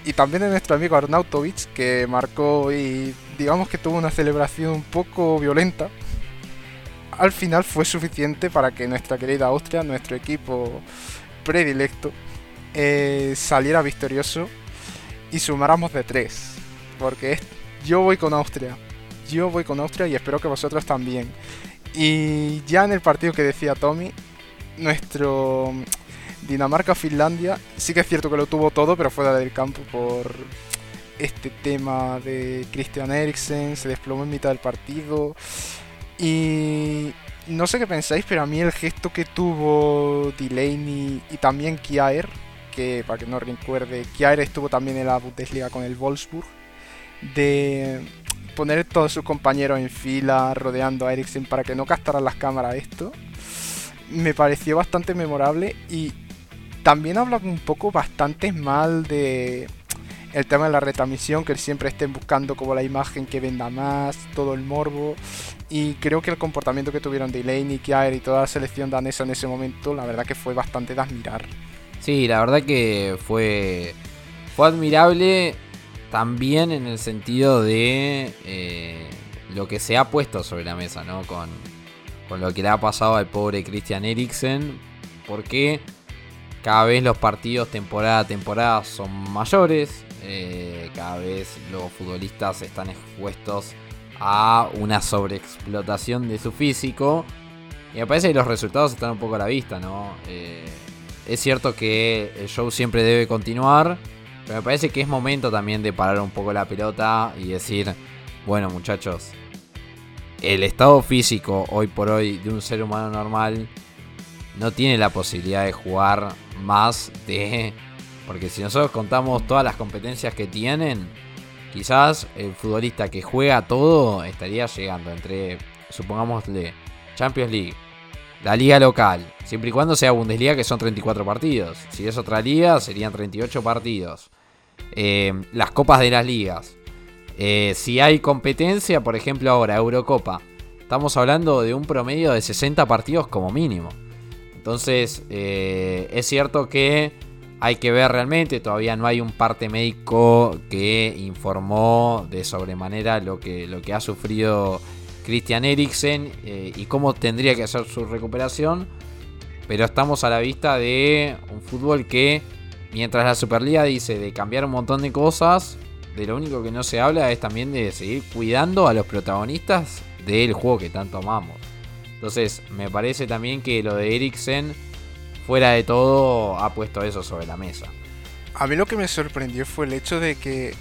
y 0.05 0.13
también 0.13 0.43
de 0.43 0.51
nuestro 0.51 0.77
amigo 0.77 0.97
Arnautovic 0.97 1.73
que 1.73 2.07
marcó 2.07 2.71
y 2.71 3.15
digamos 3.39 3.69
que 3.69 3.79
tuvo 3.79 3.97
una 3.97 4.11
celebración 4.11 4.75
un 4.75 4.83
poco 4.83 5.39
violenta, 5.39 5.89
al 7.19 7.33
final 7.33 7.65
fue 7.65 7.85
suficiente 7.85 8.51
para 8.51 8.71
que 8.71 8.87
nuestra 8.87 9.19
querida 9.19 9.47
Austria, 9.47 9.83
nuestro 9.83 10.15
equipo 10.15 10.81
predilecto, 11.45 12.13
eh, 12.79 13.33
saliera 13.35 13.81
victorioso 13.81 14.49
y 15.33 15.39
sumáramos 15.39 15.93
de 15.95 16.05
tres. 16.05 16.53
Porque 16.99 17.39
yo 17.85 18.03
voy 18.03 18.19
con 18.19 18.35
Austria, 18.35 18.77
yo 19.31 19.51
voy 19.51 19.65
con 19.65 19.81
Austria 19.81 20.07
y 20.07 20.15
espero 20.15 20.39
que 20.39 20.49
vosotros 20.49 20.85
también. 20.85 21.33
Y 21.95 22.63
ya 22.67 22.85
en 22.85 22.93
el 22.93 23.01
partido 23.01 23.33
que 23.33 23.43
decía 23.43 23.75
Tommy, 23.75 24.13
nuestro 24.77 25.73
Dinamarca-Finlandia, 26.47 27.59
sí 27.77 27.95
que 27.95 28.01
es 28.01 28.07
cierto 28.07 28.31
que 28.31 28.37
lo 28.37 28.47
tuvo 28.47 28.71
todo, 28.71 28.95
pero 28.97 29.11
fuera 29.11 29.35
del 29.35 29.53
campo 29.53 29.81
por 29.91 30.35
este 31.19 31.49
tema 31.49 32.21
de 32.21 32.67
Christian 32.71 33.11
Eriksen, 33.11 33.77
se 33.77 33.89
desplomó 33.89 34.25
en 34.25 34.31
mitad 34.31 34.51
del 34.51 34.59
partido. 34.59 35.35
Y 36.19 37.13
no 37.47 37.67
sé 37.67 37.79
qué 37.79 37.87
pensáis, 37.87 38.25
pero 38.29 38.43
a 38.43 38.47
mí 38.47 38.61
el 38.61 38.73
gesto 38.73 39.11
que 39.11 39.25
tuvo 39.25 40.33
Delaney 40.39 41.23
y 41.31 41.37
también 41.39 41.79
Kiaer, 41.79 42.29
que 42.77 43.03
para 43.07 43.19
que 43.19 43.27
no 43.27 43.41
recuerde, 43.41 44.05
Kiaer 44.17 44.41
estuvo 44.41 44.69
también 44.69 44.99
en 44.99 45.07
la 45.07 45.19
Bundesliga 45.19 45.71
con 45.71 45.83
el 45.83 45.97
Wolfsburg, 45.97 46.47
de 47.35 48.03
poner 48.55 48.85
todos 48.85 49.13
sus 49.13 49.25
compañeros 49.25 49.81
en 49.81 49.91
fila 49.91 50.55
rodeando 50.55 51.07
a 51.07 51.13
Eriksen 51.13 51.47
para 51.47 51.65
que 51.65 51.75
no 51.75 51.87
castaran 51.87 52.25
las 52.25 52.37
cámaras 52.37 52.75
esto, 52.75 53.13
me 54.11 54.35
pareció 54.35 54.77
bastante 54.77 55.15
memorable 55.15 55.75
y 55.89 56.13
también 56.83 57.19
habla 57.19 57.41
un 57.43 57.59
poco 57.59 57.91
bastante 57.91 58.53
mal 58.53 59.03
de 59.05 59.67
el 60.33 60.47
tema 60.47 60.67
de 60.67 60.73
la 60.73 60.81
retransmisión, 60.81 61.45
que 61.45 61.57
siempre 61.57 61.89
estén 61.89 62.13
buscando 62.13 62.57
como 62.57 62.75
la 62.75 62.83
imagen 62.83 63.25
que 63.25 63.41
venda 63.41 63.71
más, 63.71 64.19
todo 64.35 64.53
el 64.53 64.61
morbo. 64.61 65.17
Y 65.71 65.95
creo 65.95 66.21
que 66.21 66.31
el 66.31 66.37
comportamiento 66.37 66.93
que 66.93 67.01
tuvieron 67.01 67.33
Delaney, 67.33 67.79
Kjaer 67.79 68.13
y 68.13 68.21
toda 68.21 68.43
la 68.43 68.47
selección 68.47 68.91
danesa 68.91 69.25
en 69.25 69.31
ese 69.31 69.47
momento, 69.47 69.95
la 69.95 70.05
verdad 70.05 70.27
que 70.27 70.35
fue 70.35 70.53
bastante 70.53 70.95
de 70.95 71.01
admirar. 71.01 71.47
Sí, 72.01 72.29
la 72.29 72.41
verdad 72.41 72.63
que 72.63 73.17
fue, 73.19 73.95
fue 74.55 74.69
admirable 74.69 75.55
también 76.11 76.71
en 76.71 76.87
el 76.87 76.99
sentido 76.99 77.63
de 77.63 78.33
eh, 78.45 79.07
lo 79.55 79.67
que 79.69 79.81
se 79.81 79.97
ha 79.97 80.11
puesto 80.11 80.43
sobre 80.43 80.65
la 80.65 80.75
mesa, 80.75 81.05
¿no? 81.05 81.23
Con, 81.23 81.49
con 82.29 82.41
lo 82.41 82.53
que 82.55 82.63
le 82.63 82.69
ha 82.69 82.81
pasado 82.81 83.17
al 83.17 83.27
pobre 83.27 83.65
Christian 83.65 84.05
Eriksen. 84.05 84.79
Porque 85.27 85.81
cada 86.63 86.85
vez 86.85 87.03
los 87.03 87.19
partidos 87.19 87.69
temporada 87.69 88.21
a 88.21 88.27
temporada 88.27 88.85
son 88.85 89.11
mayores. 89.33 90.05
Eh, 90.23 90.91
cada 90.95 91.19
vez 91.19 91.59
los 91.71 91.93
futbolistas 91.93 92.63
están 92.63 92.91
expuestos 92.91 93.75
a 94.19 94.69
una 94.75 95.01
sobreexplotación 95.01 96.29
de 96.29 96.39
su 96.39 96.53
físico. 96.53 97.25
Y 97.95 97.99
me 97.99 98.07
parece 98.07 98.29
que 98.29 98.35
los 98.35 98.47
resultados 98.47 98.93
están 98.93 99.13
un 99.13 99.19
poco 99.19 99.35
a 99.35 99.39
la 99.39 99.47
vista, 99.47 99.79
¿no? 99.79 100.13
Eh, 100.29 100.65
es 101.29 101.41
cierto 101.41 101.75
que 101.75 102.33
el 102.39 102.49
show 102.49 102.71
siempre 102.71 103.03
debe 103.03 103.27
continuar. 103.27 103.99
Pero 104.47 104.59
me 104.59 104.63
parece 104.63 104.91
que 104.91 105.01
es 105.01 105.09
momento 105.09 105.51
también 105.51 105.83
de 105.83 105.93
parar 105.93 106.21
un 106.21 106.31
poco 106.31 106.53
la 106.53 106.65
pelota 106.67 107.35
y 107.37 107.49
decir, 107.49 107.93
bueno 108.47 108.71
muchachos, 108.71 109.33
el 110.41 110.63
estado 110.63 111.03
físico 111.03 111.65
hoy 111.71 111.89
por 111.89 112.11
hoy 112.11 112.39
de 112.39 112.51
un 112.51 112.63
ser 112.63 112.81
humano 112.83 113.11
normal 113.11 113.69
no 114.59 114.71
tiene 114.71 114.99
la 114.99 115.11
posibilidad 115.11 115.65
de 115.65 115.73
jugar 115.73 116.29
más 116.63 117.11
de... 117.27 117.73
Porque 118.27 118.49
si 118.49 118.63
nosotros 118.63 118.91
contamos 118.91 119.47
todas 119.47 119.63
las 119.63 119.77
competencias 119.77 120.35
que 120.35 120.47
tienen, 120.47 121.09
quizás 121.73 122.27
el 122.37 122.55
futbolista 122.55 123.09
que 123.09 123.23
juega 123.23 123.69
todo 123.69 124.25
estaría 124.25 124.67
llegando 124.67 125.13
entre, 125.13 125.59
supongámosle, 125.91 126.73
Champions 127.15 127.53
League, 127.53 127.75
la 128.45 128.57
liga 128.57 128.79
local, 128.79 129.33
siempre 129.45 129.71
y 129.71 129.73
cuando 129.73 129.97
sea 129.97 130.13
Bundesliga, 130.13 130.55
que 130.55 130.65
son 130.65 130.79
34 130.79 131.25
partidos. 131.25 131.79
Si 131.91 132.07
es 132.07 132.17
otra 132.17 132.41
liga, 132.41 132.81
serían 132.81 133.13
38 133.13 133.63
partidos. 133.63 134.31
Eh, 134.93 135.33
las 135.53 135.71
copas 135.71 136.01
de 136.01 136.11
las 136.11 136.25
ligas. 136.25 136.77
Eh, 137.39 137.73
si 137.75 138.01
hay 138.01 138.21
competencia, 138.21 139.03
por 139.03 139.17
ejemplo 139.17 139.51
ahora, 139.51 139.77
Eurocopa, 139.77 140.41
estamos 140.81 141.17
hablando 141.17 141.63
de 141.63 141.75
un 141.75 141.85
promedio 141.85 142.33
de 142.33 142.41
60 142.41 142.87
partidos 142.87 143.27
como 143.27 143.51
mínimo. 143.51 143.89
Entonces, 144.55 145.23
eh, 145.31 146.09
es 146.13 146.27
cierto 146.27 146.69
que 146.69 147.13
hay 147.61 147.77
que 147.77 147.91
ver 147.91 148.13
realmente, 148.13 148.61
todavía 148.61 148.97
no 148.97 149.07
hay 149.07 149.21
un 149.21 149.33
parte 149.33 149.69
médico 149.69 150.59
que 150.71 151.15
informó 151.19 152.27
de 152.31 152.45
sobremanera 152.45 153.21
lo 153.21 153.41
que, 153.41 153.67
lo 153.67 153.81
que 153.81 153.95
ha 153.95 154.01
sufrido 154.01 154.81
Christian 155.27 155.65
Eriksen 155.65 156.31
eh, 156.45 156.73
y 156.75 156.87
cómo 156.87 157.13
tendría 157.13 157.57
que 157.57 157.65
hacer 157.65 157.85
su 157.85 158.05
recuperación. 158.05 158.87
Pero 159.67 159.85
estamos 159.85 160.23
a 160.23 160.31
la 160.31 160.39
vista 160.39 160.79
de 160.79 161.37
un 161.53 161.61
fútbol 161.61 162.07
que, 162.07 162.43
mientras 162.93 163.25
la 163.25 163.35
Superliga 163.35 163.83
dice 163.83 164.17
de 164.19 164.33
cambiar 164.33 164.65
un 164.65 164.71
montón 164.71 165.03
de 165.03 165.11
cosas, 165.11 165.79
de 166.15 166.27
lo 166.27 166.37
único 166.37 166.63
que 166.63 166.71
no 166.71 166.85
se 166.85 167.01
habla 167.01 167.33
es 167.33 167.41
también 167.41 167.73
de 167.73 167.91
seguir 167.91 168.23
cuidando 168.33 168.87
a 168.87 168.95
los 168.95 169.05
protagonistas 169.05 170.01
del 170.25 170.53
juego 170.53 170.79
que 170.79 170.91
tanto 170.91 171.19
amamos. 171.19 171.57
Entonces, 172.15 172.63
me 172.71 172.89
parece 172.89 173.27
también 173.27 173.61
que 173.61 173.83
lo 173.83 173.97
de 173.97 174.15
Eriksen, 174.15 174.75
fuera 175.45 175.73
de 175.73 175.83
todo, 175.83 176.57
ha 176.57 176.73
puesto 176.73 177.03
eso 177.03 177.25
sobre 177.25 177.47
la 177.47 177.57
mesa. 177.57 177.87
A 178.55 178.69
mí 178.69 178.77
lo 178.77 178.87
que 178.87 178.97
me 178.97 179.09
sorprendió 179.09 179.67
fue 179.67 179.87
el 179.87 179.93
hecho 179.93 180.21
de 180.21 180.37
que 180.37 180.75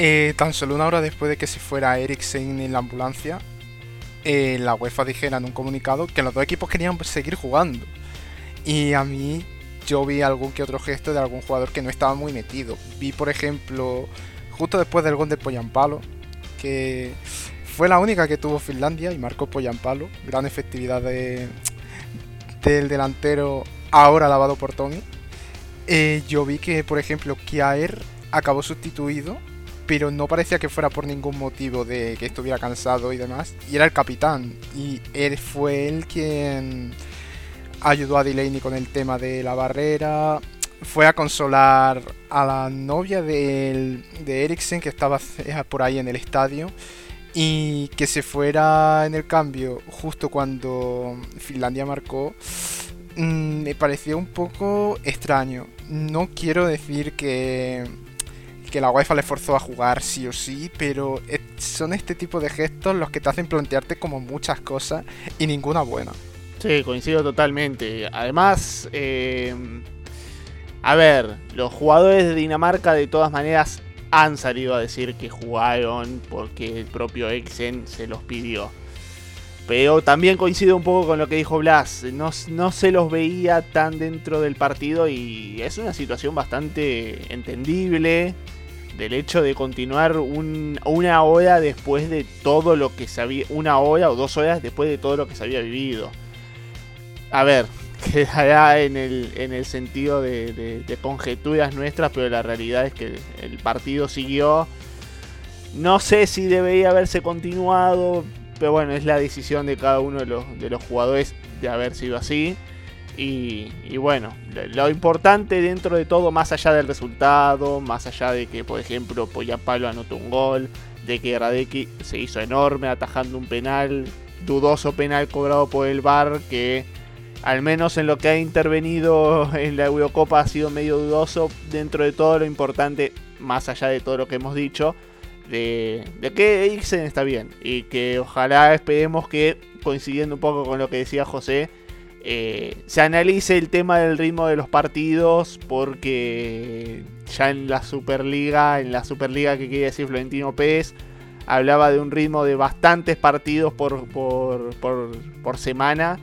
eh, 0.00 0.32
tan 0.36 0.52
solo 0.52 0.76
una 0.76 0.86
hora 0.86 1.00
después 1.00 1.28
de 1.28 1.36
que 1.36 1.48
se 1.48 1.58
fuera 1.58 1.98
Eriksen 1.98 2.60
en 2.60 2.72
la 2.72 2.78
ambulancia, 2.78 3.40
eh, 4.22 4.56
la 4.60 4.76
UEFA 4.76 5.04
dijera 5.04 5.38
en 5.38 5.44
un 5.44 5.50
comunicado 5.50 6.06
que 6.06 6.22
los 6.22 6.32
dos 6.32 6.44
equipos 6.44 6.68
querían 6.68 6.96
seguir 7.02 7.34
jugando. 7.34 7.84
Y 8.64 8.92
a 8.92 9.02
mí 9.02 9.44
yo 9.88 10.06
vi 10.06 10.22
algún 10.22 10.52
que 10.52 10.62
otro 10.62 10.78
gesto 10.78 11.12
de 11.12 11.18
algún 11.18 11.42
jugador 11.42 11.70
que 11.72 11.82
no 11.82 11.90
estaba 11.90 12.14
muy 12.14 12.32
metido. 12.32 12.78
Vi, 13.00 13.10
por 13.10 13.28
ejemplo, 13.28 14.08
justo 14.52 14.78
después 14.78 15.04
del 15.04 15.16
gol 15.16 15.28
de 15.28 15.36
Poyampalo, 15.36 16.00
que 16.62 17.12
fue 17.64 17.88
la 17.88 17.98
única 17.98 18.28
que 18.28 18.36
tuvo 18.38 18.60
Finlandia 18.60 19.10
y 19.10 19.18
marcó 19.18 19.46
Poyampalo. 19.46 20.08
Gran 20.24 20.46
efectividad 20.46 21.02
de, 21.02 21.48
del 22.62 22.88
delantero 22.88 23.64
ahora 23.90 24.28
lavado 24.28 24.54
por 24.54 24.74
Tommy. 24.74 25.02
Eh, 25.88 26.22
yo 26.28 26.44
vi 26.44 26.58
que, 26.58 26.84
por 26.84 27.00
ejemplo, 27.00 27.34
Kiaer 27.34 28.00
acabó 28.30 28.62
sustituido, 28.62 29.38
pero 29.88 30.10
no 30.10 30.28
parecía 30.28 30.58
que 30.58 30.68
fuera 30.68 30.90
por 30.90 31.06
ningún 31.06 31.38
motivo 31.38 31.82
de 31.86 32.16
que 32.18 32.26
estuviera 32.26 32.58
cansado 32.58 33.10
y 33.10 33.16
demás. 33.16 33.54
Y 33.72 33.76
era 33.76 33.86
el 33.86 33.92
capitán, 33.92 34.52
y 34.76 35.00
él 35.14 35.38
fue 35.38 35.88
el 35.88 36.06
quien 36.06 36.92
ayudó 37.80 38.18
a 38.18 38.24
Delaney 38.24 38.60
con 38.60 38.74
el 38.74 38.86
tema 38.88 39.18
de 39.18 39.42
la 39.42 39.54
barrera. 39.54 40.40
Fue 40.82 41.06
a 41.06 41.14
consolar 41.14 42.02
a 42.28 42.44
la 42.44 42.68
novia 42.68 43.22
de, 43.22 44.02
de 44.24 44.44
Eriksen 44.44 44.80
que 44.80 44.90
estaba 44.90 45.18
por 45.68 45.82
ahí 45.82 45.98
en 45.98 46.06
el 46.06 46.16
estadio 46.16 46.70
y 47.32 47.88
que 47.96 48.06
se 48.06 48.22
fuera 48.22 49.06
en 49.06 49.14
el 49.14 49.26
cambio 49.26 49.80
justo 49.88 50.28
cuando 50.28 51.16
Finlandia 51.38 51.86
marcó 51.86 52.34
mm, 53.16 53.62
me 53.62 53.74
pareció 53.74 54.18
un 54.18 54.26
poco 54.26 54.98
extraño. 55.02 55.66
No 55.88 56.28
quiero 56.34 56.66
decir 56.66 57.14
que, 57.14 57.84
que 58.70 58.80
la 58.80 58.90
UEFA 58.90 59.14
le 59.14 59.22
forzó 59.22 59.56
a 59.56 59.60
jugar 59.60 60.02
sí 60.02 60.26
o 60.26 60.32
sí, 60.32 60.70
pero 60.76 61.20
son 61.56 61.92
este 61.92 62.14
tipo 62.14 62.40
de 62.40 62.48
gestos 62.50 62.94
los 62.94 63.10
que 63.10 63.20
te 63.20 63.28
hacen 63.28 63.46
plantearte 63.46 63.98
como 63.98 64.20
muchas 64.20 64.60
cosas 64.60 65.04
y 65.38 65.46
ninguna 65.46 65.82
buena. 65.82 66.12
Sí, 66.58 66.82
coincido 66.84 67.22
totalmente. 67.22 68.08
Además, 68.12 68.88
eh, 68.92 69.54
a 70.82 70.94
ver, 70.94 71.36
los 71.54 71.72
jugadores 71.72 72.24
de 72.24 72.34
Dinamarca 72.34 72.94
de 72.94 73.06
todas 73.06 73.30
maneras 73.30 73.82
han 74.10 74.36
salido 74.36 74.74
a 74.74 74.80
decir 74.80 75.14
que 75.14 75.28
jugaron 75.28 76.20
porque 76.28 76.80
el 76.80 76.86
propio 76.86 77.28
Exen 77.28 77.86
se 77.86 78.06
los 78.06 78.22
pidió. 78.22 78.70
Pero 79.66 80.00
también 80.00 80.38
coincido 80.38 80.76
un 80.76 80.82
poco 80.82 81.08
con 81.08 81.18
lo 81.18 81.28
que 81.28 81.36
dijo 81.36 81.58
Blas. 81.58 82.04
No, 82.04 82.30
no, 82.48 82.72
se 82.72 82.90
los 82.90 83.10
veía 83.10 83.60
tan 83.60 83.98
dentro 83.98 84.40
del 84.40 84.54
partido 84.54 85.08
y 85.08 85.60
es 85.60 85.76
una 85.76 85.92
situación 85.92 86.34
bastante 86.34 87.32
entendible 87.32 88.34
del 88.98 89.12
hecho 89.12 89.42
de 89.42 89.54
continuar 89.54 90.16
una 90.18 91.22
hora 91.22 91.60
después 91.60 92.10
de 92.10 92.24
todo 92.42 92.74
lo 92.74 92.94
que 92.94 93.06
se 93.06 93.20
había... 93.20 93.46
Una 93.48 93.78
hora 93.78 94.10
o 94.10 94.16
dos 94.16 94.36
horas 94.36 94.60
después 94.60 94.90
de 94.90 94.98
todo 94.98 95.16
lo 95.16 95.28
que 95.28 95.36
se 95.36 95.44
había 95.44 95.60
vivido. 95.60 96.10
A 97.30 97.44
ver, 97.44 97.66
quedará 98.12 98.80
en 98.80 98.96
el, 98.96 99.30
en 99.36 99.52
el 99.52 99.64
sentido 99.64 100.20
de, 100.20 100.98
conjeturas 101.00 101.76
nuestras, 101.76 102.10
pero 102.12 102.28
la 102.28 102.42
realidad 102.42 102.86
es 102.86 102.92
que 102.92 103.14
el 103.40 103.58
partido 103.58 104.08
siguió. 104.08 104.66
No 105.74 106.00
sé 106.00 106.26
si 106.26 106.46
debería 106.46 106.90
haberse 106.90 107.22
continuado, 107.22 108.24
pero 108.58 108.72
bueno, 108.72 108.92
es 108.94 109.04
la 109.04 109.20
decisión 109.20 109.66
de 109.66 109.76
cada 109.76 110.00
uno 110.00 110.18
de 110.18 110.26
los, 110.26 110.58
de 110.58 110.70
los 110.70 110.82
jugadores 110.82 111.36
de 111.60 111.68
haber 111.68 111.94
sido 111.94 112.16
así. 112.16 112.56
Y, 113.20 113.96
bueno, 113.96 114.32
lo 114.74 114.88
importante 114.88 115.60
dentro 115.60 115.96
de 115.96 116.04
todo, 116.04 116.30
más 116.30 116.52
allá 116.52 116.72
del 116.72 116.86
resultado, 116.86 117.80
más 117.80 118.06
allá 118.06 118.30
de 118.30 118.46
que, 118.46 118.62
por 118.62 118.78
ejemplo, 118.78 119.26
Poyapalo 119.26 119.88
anotó 119.88 120.14
un 120.14 120.30
gol, 120.30 120.68
de 121.04 121.18
que 121.18 121.36
Radeki 121.36 121.88
se 122.04 122.18
hizo 122.18 122.38
enorme 122.38 122.86
atajando 122.86 123.36
un 123.36 123.46
penal, 123.46 124.04
dudoso 124.46 124.92
penal 124.92 125.26
cobrado 125.26 125.68
por 125.68 125.88
el 125.88 126.00
VAR 126.00 126.38
que 126.48 126.84
al 127.42 127.62
menos 127.62 127.96
en 127.96 128.06
lo 128.06 128.18
que 128.18 128.28
ha 128.28 128.38
intervenido 128.38 129.50
en 129.54 129.76
la 129.76 129.86
Eurocopa 129.86 130.38
ha 130.38 130.46
sido 130.46 130.70
medio 130.70 130.98
dudoso 130.98 131.50
dentro 131.72 132.04
de 132.04 132.12
todo 132.12 132.38
lo 132.38 132.44
importante, 132.44 133.12
más 133.40 133.68
allá 133.68 133.88
de 133.88 134.00
todo 134.00 134.16
lo 134.16 134.28
que 134.28 134.36
hemos 134.36 134.54
dicho, 134.54 134.94
de, 135.48 136.04
que 136.36 136.66
Eriksen 136.66 137.00
está 137.00 137.24
bien 137.24 137.50
y 137.62 137.84
que 137.84 138.18
ojalá 138.20 138.74
esperemos 138.74 139.28
que, 139.28 139.56
coincidiendo 139.82 140.36
un 140.36 140.40
poco 140.40 140.64
con 140.64 140.78
lo 140.78 140.88
que 140.88 140.98
decía 140.98 141.24
José, 141.24 141.70
eh, 142.24 142.76
se 142.86 143.00
analice 143.00 143.56
el 143.58 143.68
tema 143.68 143.98
del 143.98 144.18
ritmo 144.18 144.46
de 144.46 144.56
los 144.56 144.68
partidos 144.68 145.58
porque 145.68 147.04
ya 147.36 147.50
en 147.50 147.68
la 147.68 147.82
Superliga, 147.82 148.80
en 148.80 148.92
la 148.92 149.04
Superliga 149.04 149.56
que 149.56 149.68
quiere 149.68 149.86
decir 149.86 150.06
Florentino 150.06 150.54
Pérez, 150.54 150.94
hablaba 151.46 151.90
de 151.90 152.00
un 152.00 152.10
ritmo 152.10 152.44
de 152.44 152.56
bastantes 152.56 153.16
partidos 153.16 153.72
por, 153.72 154.08
por, 154.08 154.70
por 155.42 155.58
semana 155.58 156.18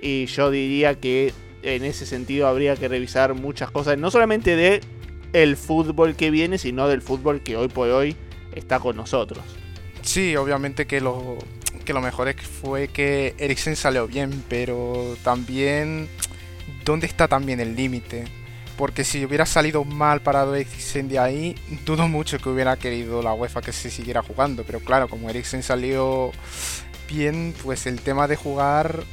y 0.00 0.26
yo 0.26 0.50
diría 0.50 0.98
que 0.98 1.32
en 1.62 1.84
ese 1.84 2.06
sentido 2.06 2.46
habría 2.46 2.76
que 2.76 2.88
revisar 2.88 3.34
muchas 3.34 3.70
cosas, 3.70 3.98
no 3.98 4.10
solamente 4.10 4.56
de 4.56 4.80
el 5.32 5.56
fútbol 5.56 6.14
que 6.14 6.30
viene, 6.30 6.58
sino 6.58 6.88
del 6.88 7.02
fútbol 7.02 7.42
que 7.42 7.56
hoy 7.56 7.68
por 7.68 7.88
hoy 7.88 8.16
está 8.54 8.78
con 8.78 8.96
nosotros. 8.96 9.42
Sí, 10.02 10.36
obviamente 10.36 10.86
que 10.86 11.00
lo, 11.00 11.38
que 11.84 11.92
lo 11.92 12.00
mejor 12.00 12.34
fue 12.34 12.88
que 12.88 13.34
Eriksen 13.38 13.76
salió 13.76 14.06
bien, 14.06 14.44
pero 14.48 15.16
también 15.22 16.08
¿dónde 16.84 17.06
está 17.06 17.28
también 17.28 17.60
el 17.60 17.74
límite? 17.76 18.24
Porque 18.76 19.04
si 19.04 19.24
hubiera 19.24 19.46
salido 19.46 19.84
mal 19.84 20.20
parado 20.20 20.54
Eriksen 20.54 21.08
de 21.08 21.18
ahí, 21.18 21.54
dudo 21.86 22.08
mucho 22.08 22.38
que 22.38 22.48
hubiera 22.48 22.76
querido 22.76 23.22
la 23.22 23.32
UEFA 23.32 23.62
que 23.62 23.72
se 23.72 23.90
siguiera 23.90 24.22
jugando. 24.22 24.64
Pero 24.64 24.80
claro, 24.80 25.08
como 25.08 25.30
Eriksen 25.30 25.62
salió 25.62 26.32
bien, 27.08 27.54
pues 27.62 27.86
el 27.86 28.00
tema 28.00 28.26
de 28.26 28.36
jugar 28.36 29.04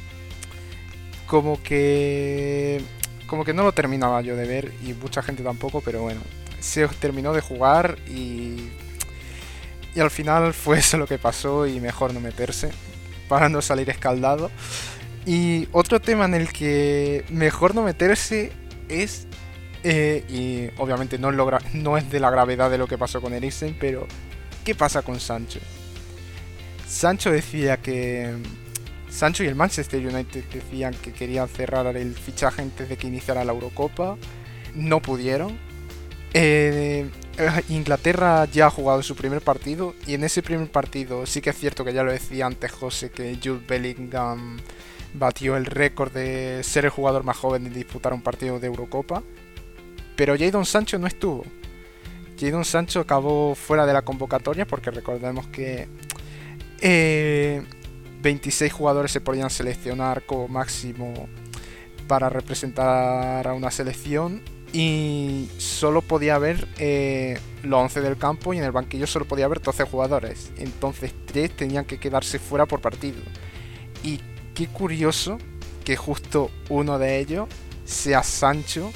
como 1.26 1.62
que 1.62 2.82
como 3.26 3.44
que 3.44 3.54
no 3.54 3.62
lo 3.62 3.72
terminaba 3.72 4.20
yo 4.20 4.36
de 4.36 4.46
ver 4.46 4.72
y 4.84 4.92
mucha 4.92 5.22
gente 5.22 5.42
tampoco, 5.42 5.80
pero 5.80 6.02
bueno, 6.02 6.20
se 6.60 6.86
terminó 6.88 7.32
de 7.32 7.40
jugar 7.40 7.98
y 8.06 8.68
y 9.94 10.00
al 10.00 10.10
final 10.10 10.54
fue 10.54 10.78
eso 10.78 10.96
lo 10.96 11.06
que 11.06 11.18
pasó 11.18 11.66
y 11.66 11.80
mejor 11.80 12.14
no 12.14 12.20
meterse 12.20 12.70
para 13.28 13.48
no 13.48 13.62
salir 13.62 13.90
escaldado. 13.90 14.50
Y 15.24 15.68
otro 15.72 16.00
tema 16.00 16.24
en 16.24 16.34
el 16.34 16.52
que 16.52 17.24
mejor 17.30 17.74
no 17.74 17.82
meterse 17.82 18.52
es 18.88 19.26
eh, 19.84 20.24
y 20.28 20.80
obviamente 20.80 21.18
no 21.18 21.32
no 21.32 21.98
es 21.98 22.10
de 22.10 22.20
la 22.20 22.30
gravedad 22.30 22.70
de 22.70 22.78
lo 22.78 22.86
que 22.86 22.98
pasó 22.98 23.20
con 23.20 23.32
Eriksen, 23.32 23.76
pero 23.78 24.06
¿qué 24.64 24.74
pasa 24.74 25.02
con 25.02 25.18
Sancho? 25.20 25.60
Sancho 26.86 27.30
decía 27.30 27.78
que 27.78 28.36
Sancho 29.08 29.44
y 29.44 29.46
el 29.46 29.54
Manchester 29.54 30.04
United 30.06 30.44
decían 30.52 30.94
que 30.94 31.12
querían 31.12 31.48
cerrar 31.48 31.96
el 31.96 32.14
fichaje 32.14 32.62
antes 32.62 32.88
de 32.88 32.96
que 32.96 33.06
iniciara 33.06 33.44
la 33.44 33.52
Eurocopa. 33.52 34.16
No 34.74 35.00
pudieron. 35.00 35.58
Eh, 36.32 37.08
Inglaterra 37.68 38.44
ya 38.44 38.66
ha 38.66 38.70
jugado 38.70 39.02
su 39.02 39.16
primer 39.16 39.40
partido 39.40 39.94
y 40.06 40.14
en 40.14 40.24
ese 40.24 40.42
primer 40.42 40.70
partido 40.70 41.24
sí 41.26 41.40
que 41.40 41.50
es 41.50 41.58
cierto 41.58 41.84
que 41.84 41.92
ya 41.92 42.02
lo 42.02 42.12
decía 42.12 42.46
antes 42.46 42.70
José 42.72 43.10
que 43.10 43.38
Jude 43.42 43.64
Bellingham 43.66 44.58
batió 45.14 45.56
el 45.56 45.66
récord 45.66 46.12
de 46.12 46.62
ser 46.62 46.84
el 46.84 46.90
jugador 46.90 47.24
más 47.24 47.36
joven 47.36 47.66
en 47.66 47.72
disputar 47.72 48.12
un 48.12 48.22
partido 48.22 48.58
de 48.58 48.66
Eurocopa. 48.66 49.22
Pero 50.16 50.36
Jadon 50.38 50.66
Sancho 50.66 50.98
no 50.98 51.06
estuvo. 51.06 51.44
Jadon 52.38 52.64
Sancho 52.64 53.00
acabó 53.00 53.54
fuera 53.54 53.86
de 53.86 53.92
la 53.92 54.02
convocatoria 54.02 54.66
porque 54.66 54.90
recordemos 54.90 55.46
que 55.48 55.88
eh, 56.80 57.62
26 58.20 58.72
jugadores 58.72 59.10
se 59.10 59.20
podían 59.20 59.50
seleccionar 59.50 60.22
como 60.26 60.48
máximo 60.48 61.28
para 62.08 62.28
representar 62.28 63.46
a 63.46 63.54
una 63.54 63.70
selección 63.70 64.42
y 64.72 65.48
solo 65.58 66.00
podía 66.00 66.36
haber 66.36 66.66
eh, 66.78 67.38
los 67.62 67.80
11 67.80 68.00
del 68.00 68.16
campo 68.16 68.54
y 68.54 68.58
en 68.58 68.64
el 68.64 68.72
banquillo 68.72 69.06
solo 69.06 69.26
podía 69.26 69.44
haber 69.44 69.60
12 69.60 69.84
jugadores. 69.84 70.50
Entonces 70.56 71.12
3 71.26 71.50
tenían 71.56 71.84
que 71.84 72.00
quedarse 72.00 72.38
fuera 72.38 72.66
por 72.66 72.80
partido. 72.80 73.20
Y 74.02 74.20
qué 74.54 74.68
curioso 74.68 75.38
que 75.84 75.96
justo 75.96 76.50
uno 76.70 76.98
de 76.98 77.18
ellos 77.18 77.48
sea 77.84 78.22
Sancho, 78.22 78.92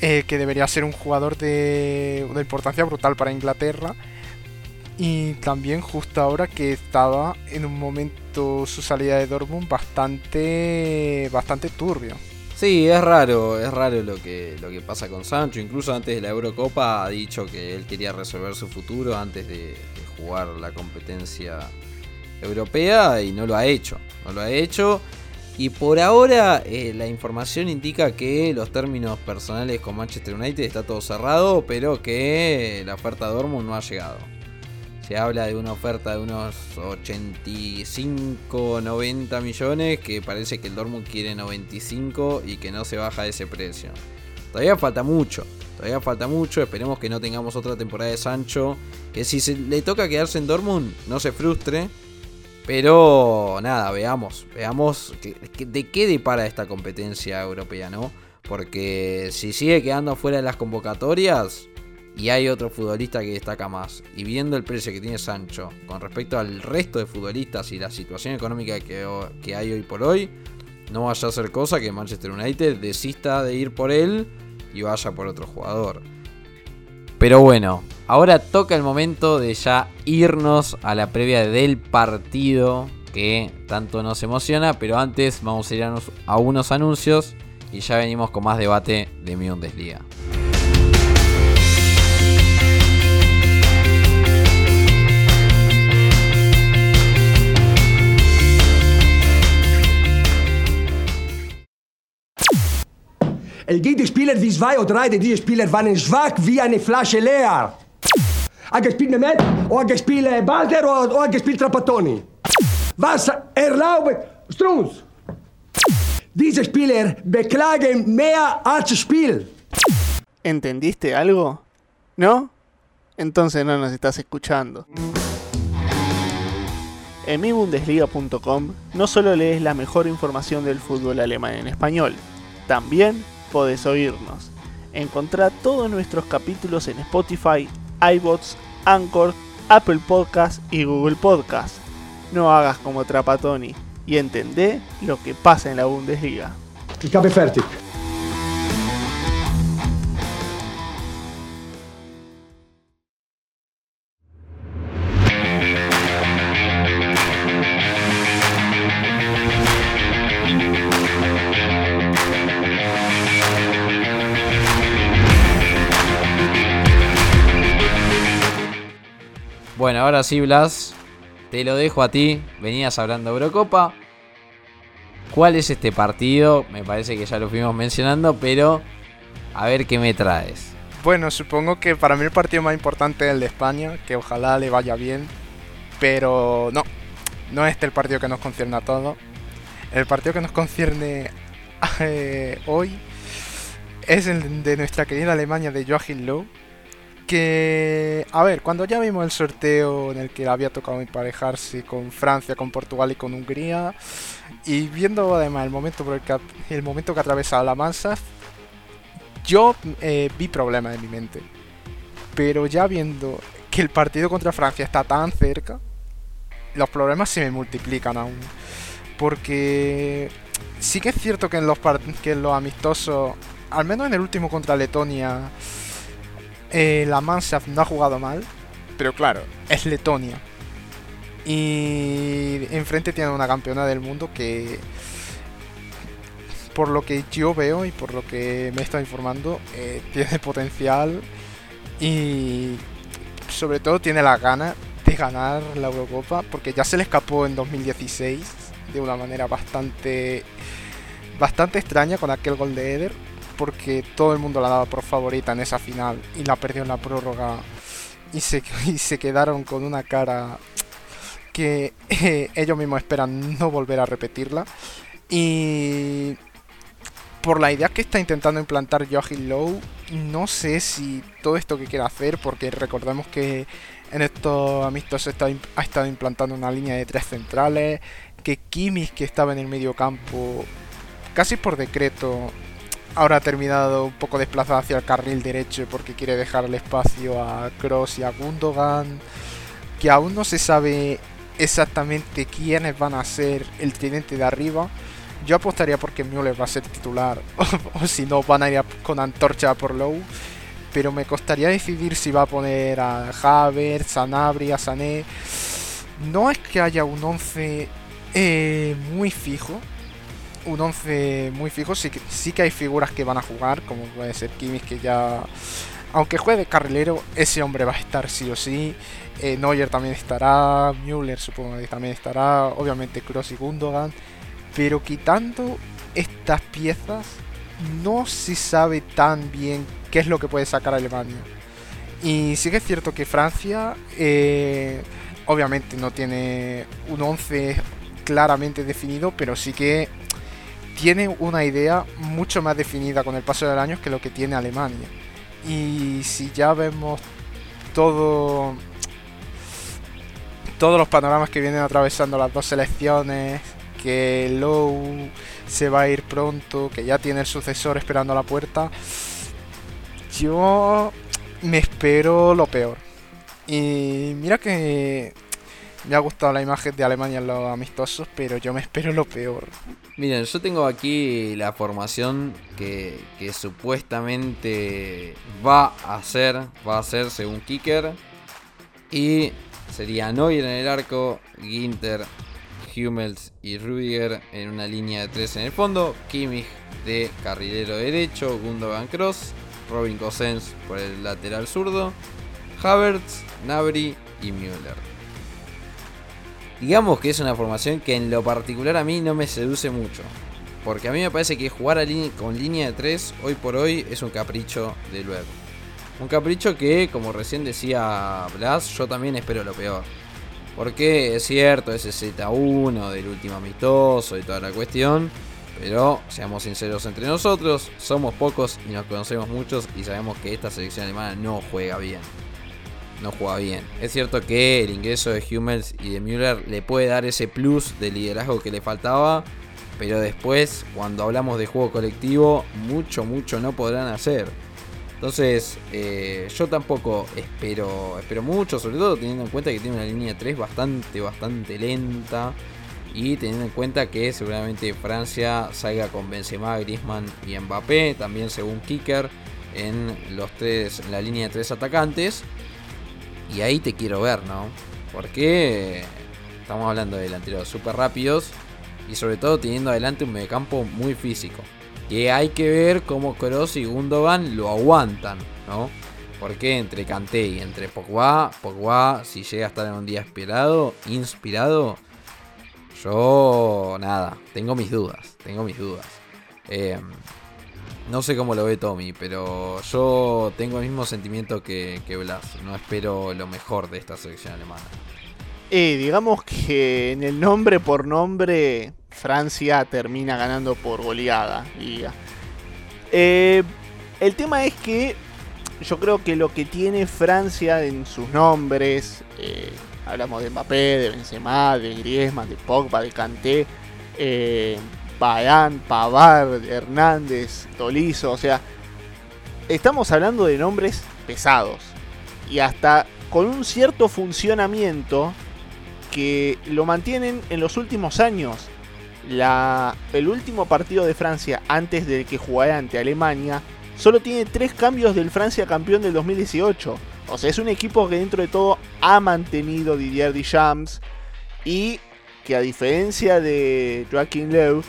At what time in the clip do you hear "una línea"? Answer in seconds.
276.54-276.96, 384.70-385.22, 439.96-440.36